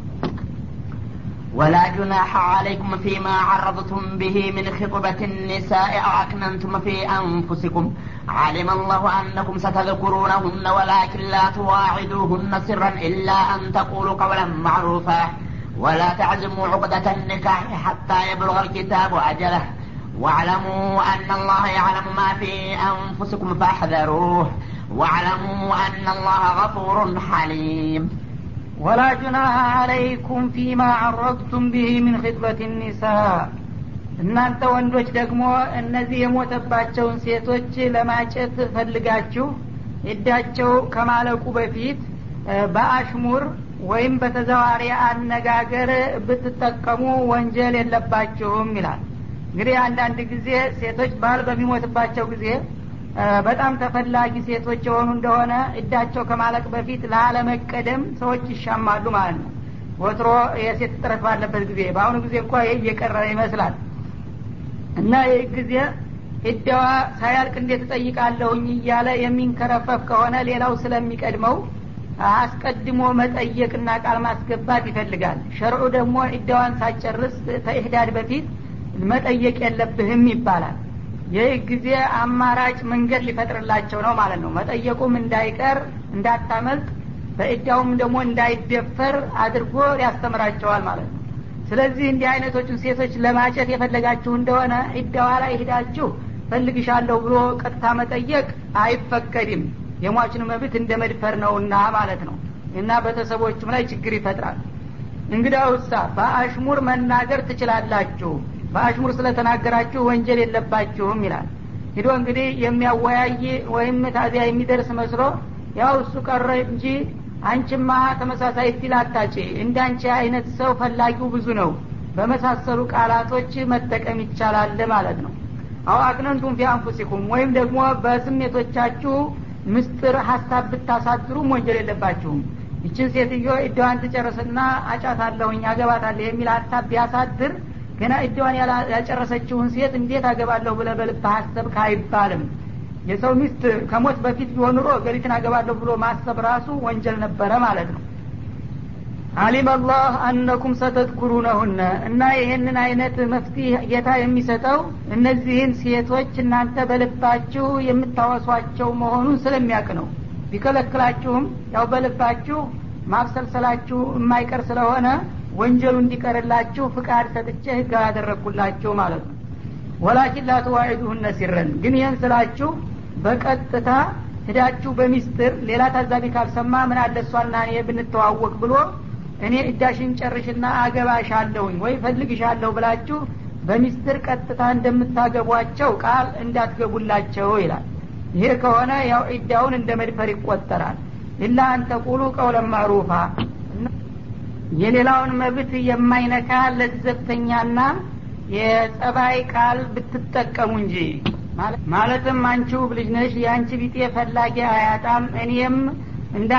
ولا 1.60 1.84
جناح 1.90 2.32
عليكم 2.54 2.98
فيما 2.98 3.36
عرضتم 3.50 4.02
به 4.22 4.38
من 4.58 4.66
خطبة 4.80 5.20
النساء 5.30 5.92
أو 6.06 6.12
أكننتم 6.24 6.80
في 6.80 6.96
أنفسكم 7.20 7.84
علم 8.40 8.70
الله 8.70 9.04
أنكم 9.22 9.56
ستذكرونهن 9.58 10.66
ولكن 10.78 11.20
لا 11.36 11.46
تواعدوهن 11.50 12.62
سرا 12.68 12.90
إلا 13.08 13.38
أن 13.54 13.62
تقولوا 13.72 14.20
قولا 14.24 14.46
معروفا 14.68 15.22
ولا 15.78 16.10
تعزموا 16.14 16.68
عقدة 16.68 17.06
النكاح 17.12 17.64
حتى 17.86 18.32
يبلغ 18.32 18.62
الكتاب 18.62 19.12
أجله 19.32 19.64
واعلموا 20.20 21.02
أن 21.14 21.30
الله 21.32 21.68
يعلم 21.70 22.08
ما 22.16 22.30
في 22.34 22.54
أنفسكم 22.92 23.56
فاحذروه 23.56 24.52
واعلموا 24.92 25.76
أن 25.88 26.06
الله 26.08 26.42
غفور 26.60 26.98
حليم 27.22 28.04
ولا 28.80 29.14
جناح 29.14 29.56
عليكم 29.78 30.50
فيما 30.50 30.90
عرضتم 30.94 31.72
به 31.72 31.90
من 32.00 32.14
خطبة 32.18 32.60
النساء 32.62 33.40
እናንተ 34.24 34.62
ወንዶች 34.72 35.10
ደግሞ 35.18 35.42
እነዚህ 35.80 36.18
የሞተባቸውን 36.22 37.18
ሴቶች 37.26 37.70
ለማጨት 37.94 38.56
ፈልጋችሁ 38.76 39.46
እዳቸው 40.14 40.72
ከማለቁ 40.94 41.44
በፊት 41.58 42.00
በአሽሙር 42.76 43.44
ወይም 43.85 44.15
በተዘዋሪ 44.21 44.83
አነጋገር 45.05 45.91
ብትጠቀሙ 46.27 47.03
ወንጀል 47.31 47.75
የለባችሁም 47.79 48.71
ይላል። 48.79 49.01
እንግዲህ 49.53 49.77
አንዳንድ 49.83 50.19
ጊዜ 50.33 50.49
ሴቶች 50.79 51.13
ባል 51.23 51.41
በሚሞትባቸው 51.49 52.25
ጊዜ 52.33 52.47
በጣም 53.47 53.73
ተፈላጊ 53.83 54.35
ሴቶች 54.47 54.81
የሆኑ 54.89 55.09
እንደሆነ 55.17 55.53
እዳቸው 55.81 56.23
ከማለቅ 56.31 56.65
በፊት 56.73 57.03
ላለመቀደም 57.13 58.03
ሰዎች 58.21 58.45
ይሻማሉ 58.55 59.05
ማለት 59.17 59.37
ነው። 59.43 59.51
ወትሮ 59.99 60.29
የሴት 60.63 60.95
ጥረት 61.01 61.21
ባለበት 61.25 61.65
ጊዜ 61.71 61.81
በአሁኑ 61.97 62.17
ጊዜ 62.25 62.35
እንኳ 62.43 62.63
ይህ 62.65 62.75
እየቀረ 62.79 63.17
ይመስላል። 63.31 63.75
እና 64.97 65.13
ይህ 65.31 65.45
ጊዜ 65.57 65.75
እዳዋ 66.45 66.83
ሳያልቅ 67.21 67.55
እንዴት 67.61 67.83
እጠይቃለሁኝ 67.87 68.65
እያለ 68.75 69.09
የሚንከረፈፍ 69.23 70.01
ከሆነ 70.09 70.37
ሌላው 70.49 70.73
ስለሚቀድመው 70.83 71.55
አስቀድሞ 72.33 73.01
መጠየቅና 73.21 73.91
ቃል 74.05 74.19
ማስገባት 74.25 74.85
ይፈልጋል። 74.91 75.39
ሸርዑ 75.57 75.83
ደግሞ 75.97 76.17
እዳዋን 76.37 76.75
ሳጨርስ 76.81 77.35
ተኢህዳድ 77.67 78.11
በፊት 78.17 78.47
መጠየቅ 79.11 79.57
የለብህም 79.65 80.23
ይባላል። 80.33 80.77
ይህ 81.35 81.53
ጊዜ 81.69 81.87
አማራጭ 82.19 82.79
መንገድ 82.91 83.23
ሊፈጥርላቸው 83.29 84.01
ነው 84.07 84.13
ማለት 84.21 84.41
ነው። 84.45 84.51
መጠየቁም 84.59 85.15
እንዳይቀር 85.21 85.79
እንዳታመልጥ 86.15 86.87
በእዳውም 87.39 87.91
ደግሞ 88.01 88.17
እንዳይደፈር 88.27 89.17
አድርጎ 89.45 89.75
ያስተምራቸዋል 90.03 90.83
ማለት 90.89 91.09
ነው። 91.09 91.21
ስለዚህ 91.69 92.07
እንዲህ 92.11 92.29
አይነቶቹን 92.33 92.81
ሴቶች 92.83 93.13
ለማጨት 93.25 93.69
የፈለጋችሁ 93.73 94.33
እንደሆነ 94.37 94.75
እዳዋ 95.01 95.31
ላይ 95.43 95.53
ሂዳችሁ 95.61 96.09
ፈልግሻለሁ 96.51 97.17
ብሎ 97.25 97.37
ቀጥታ 97.63 97.85
መጠየቅ 98.01 98.47
አይፈቀድም 98.83 99.63
የሟችን 100.05 100.47
መብት 100.49 100.75
እንደ 100.81 100.93
መድፈር 101.03 101.35
ነውና 101.43 101.75
ማለት 101.97 102.23
ነው። 102.29 102.37
እና 102.75 102.91
ቤተሰቦችም 103.05 103.73
ላይ 103.75 103.83
ችግር 103.91 104.13
ይፈጥራል። 104.17 104.59
እንግዳ 105.29 105.57
ውሳ 105.73 105.93
በአሽሙር 106.17 106.79
መናገር 106.89 107.41
ትችላላችሁ። 107.49 108.33
በአሽሙር 108.73 109.11
ስለተናገራችሁ 109.19 110.01
ወንጀል 110.09 110.39
የለባችሁም 110.43 111.21
ይላል። 111.27 111.47
ሂዶ 111.97 112.09
እንግዲህ 112.19 112.47
የሚያወያይ 112.65 113.43
ወይም 113.75 113.99
ታዚያ 114.17 114.45
የሚደርስ 114.47 114.89
መስሎ 114.99 115.23
ያው 115.77 115.95
እሱ 116.03 116.15
ቀረ 116.29 116.49
እንጂ 116.65 116.85
አንቺማ 117.45 117.91
ተመሳሳይ 118.21 118.69
ስቲል 118.75 118.93
አታጭ 118.99 119.35
እንደ 119.65 119.77
አንቺ 119.87 120.03
አይነት 120.19 120.47
ሰው 120.59 120.71
ፈላጊው 120.81 121.29
ብዙ 121.35 121.47
ነው። 121.61 121.71
በመሳሰሉ 122.17 122.81
ቃላቶች 122.93 123.53
መጠቀም 123.73 124.19
ይቻላል 124.25 124.79
ማለት 124.93 125.19
ነው። 125.25 125.33
አው 125.87 125.99
አቅነንቱም 126.05 126.55
ፊ 126.59 126.67
አንፉሲኩም 126.73 127.25
ወይም 127.33 127.51
ደግሞ 127.57 127.79
በስሜቶቻችሁ 128.05 129.15
ምስጥር 129.73 130.17
ሀሳብ 130.29 130.65
ብታሳድሩም 130.73 131.53
ወንጀል 131.55 131.77
የለባችሁም። 131.81 132.41
ይችን 132.85 133.09
ሴትዮ 133.15 133.47
እዳዋን 133.67 134.01
ትጨርስና 134.03 134.59
አጫታለሁኝ 134.93 135.63
አገባታለሁ 135.71 136.25
የሚል 136.27 136.49
ሀሳብ 136.55 136.85
ቢያሳድር 136.91 137.53
ገና 138.01 138.15
እዳዋን 138.27 138.57
ያጨረሰችውን 138.95 139.69
ሴት 139.75 139.93
እንዴት 140.01 140.25
አገባለሁ 140.31 140.73
ብለ 140.81 140.91
በልብ 140.99 141.27
ሀሰብክ 141.35 141.77
አይባልም። 141.85 142.43
የሰው 143.07 143.33
ሚስት 143.41 143.63
ከሞት 143.91 144.19
በፊት 144.25 144.51
ቢሆን 144.55 144.75
ኑሮ 144.79 144.91
ገሊትን 145.07 145.33
አገባለሁ 145.37 145.75
ብሎ 145.81 145.91
ማሰብ 146.05 146.39
ራሱ 146.47 146.67
ወንጀል 146.87 147.17
ነበረ 147.25 147.53
ማለት 147.65 147.89
ነው 147.95 148.03
አሊም 149.35 149.69
አላህ 149.71 150.13
አነኩም 150.27 150.75
ሰተትኩሩነሁነ 150.81 151.79
እና 152.09 152.23
ይህንን 152.37 152.77
አይነት 152.83 153.17
መፍትሄ 153.33 153.71
ጌታ 153.91 154.09
የሚሰጠው 154.19 154.79
እነዚህን 155.17 155.73
ሴቶች 155.81 156.35
እናንተ 156.43 156.85
በልባችሁ 156.91 157.67
የምታወሷቸው 157.87 158.91
መሆኑን 159.01 159.37
ስለሚያውቅ 159.45 159.89
ነው። 159.99 160.07
ቢከለክላችሁም 160.51 161.45
ያው 161.75 161.87
በልባችሁ 161.93 162.59
ማብሰልሰላችሁ 163.07 164.01
የማይቀር 164.19 164.63
ስለሆነ 164.69 165.07
ወንጀሉ 165.59 165.97
እንዲቀርላችሁ 166.05 166.85
ፍቃድ 166.95 167.27
ሰጥቼ 167.35 167.65
ህግ 167.79 167.93
ያደረግኩላችሁ 168.01 168.93
ማለት 169.01 169.25
ነው። 169.25 169.35
ወላኪን 170.01 170.49
ላትዋዒዱሁነ 170.51 171.27
ሲረን። 171.39 171.71
ግን 171.83 171.97
ይህን 172.01 172.17
ስላችሁ 172.23 172.71
በቀጥታ 173.25 173.91
ሂዳችሁ 174.49 174.91
በሚስጥር 174.97 175.53
ሌላ 175.69 175.83
ታዛቢ 175.95 176.25
ካልሰማ 176.35 176.75
ምን 176.89 176.99
አለ 177.05 177.17
ብንተዋወቅ 177.89 178.55
ብሎ 178.63 178.73
እኔ 179.45 179.55
እዳሽን 179.71 180.13
ጨርሽና 180.21 180.65
አገባሻለሁኝ 180.83 181.77
ወይ 181.85 181.95
ፈልግሻለሁ 182.05 182.71
ብላችሁ 182.77 183.19
በሚስጥር 183.69 184.17
ቀጥታ 184.27 184.63
እንደምታገቧቸው 184.75 185.91
ቃል 186.05 186.27
እንዳትገቡላቸው 186.43 187.51
ይላል። 187.63 187.85
ይሄ 188.37 188.47
ከሆነ 188.63 188.93
ያው 189.11 189.23
ኢዳውን 189.37 189.75
እንደ 189.79 189.91
መድፈር 190.01 190.31
ይቆጠራል። 190.33 190.97
ኢላ 191.45 191.61
አንተቁሉ 191.75 192.23
ቀውለን 192.37 192.67
ማሩፋ። 192.73 193.11
የሌላውን 194.83 195.33
መብት 195.41 195.73
የማይነካ 195.89 196.51
ለዘብተኛና 196.79 197.79
የጸባይ 198.55 199.37
ቃል 199.53 199.79
ብትጠቀሙ 199.95 200.73
እንጂ። 200.83 200.97
ማለትም 201.93 202.41
አንቺ 202.51 202.71
ውብ 202.81 202.93
ልጅ 202.99 203.09
ነሽ 203.17 203.35
የአንቺ 203.43 203.71
ቢጤ 203.83 203.97
ፈላጊ 204.15 204.57
አያጣም 204.73 205.27
እኔም 205.43 205.77
እንደ 206.39 206.51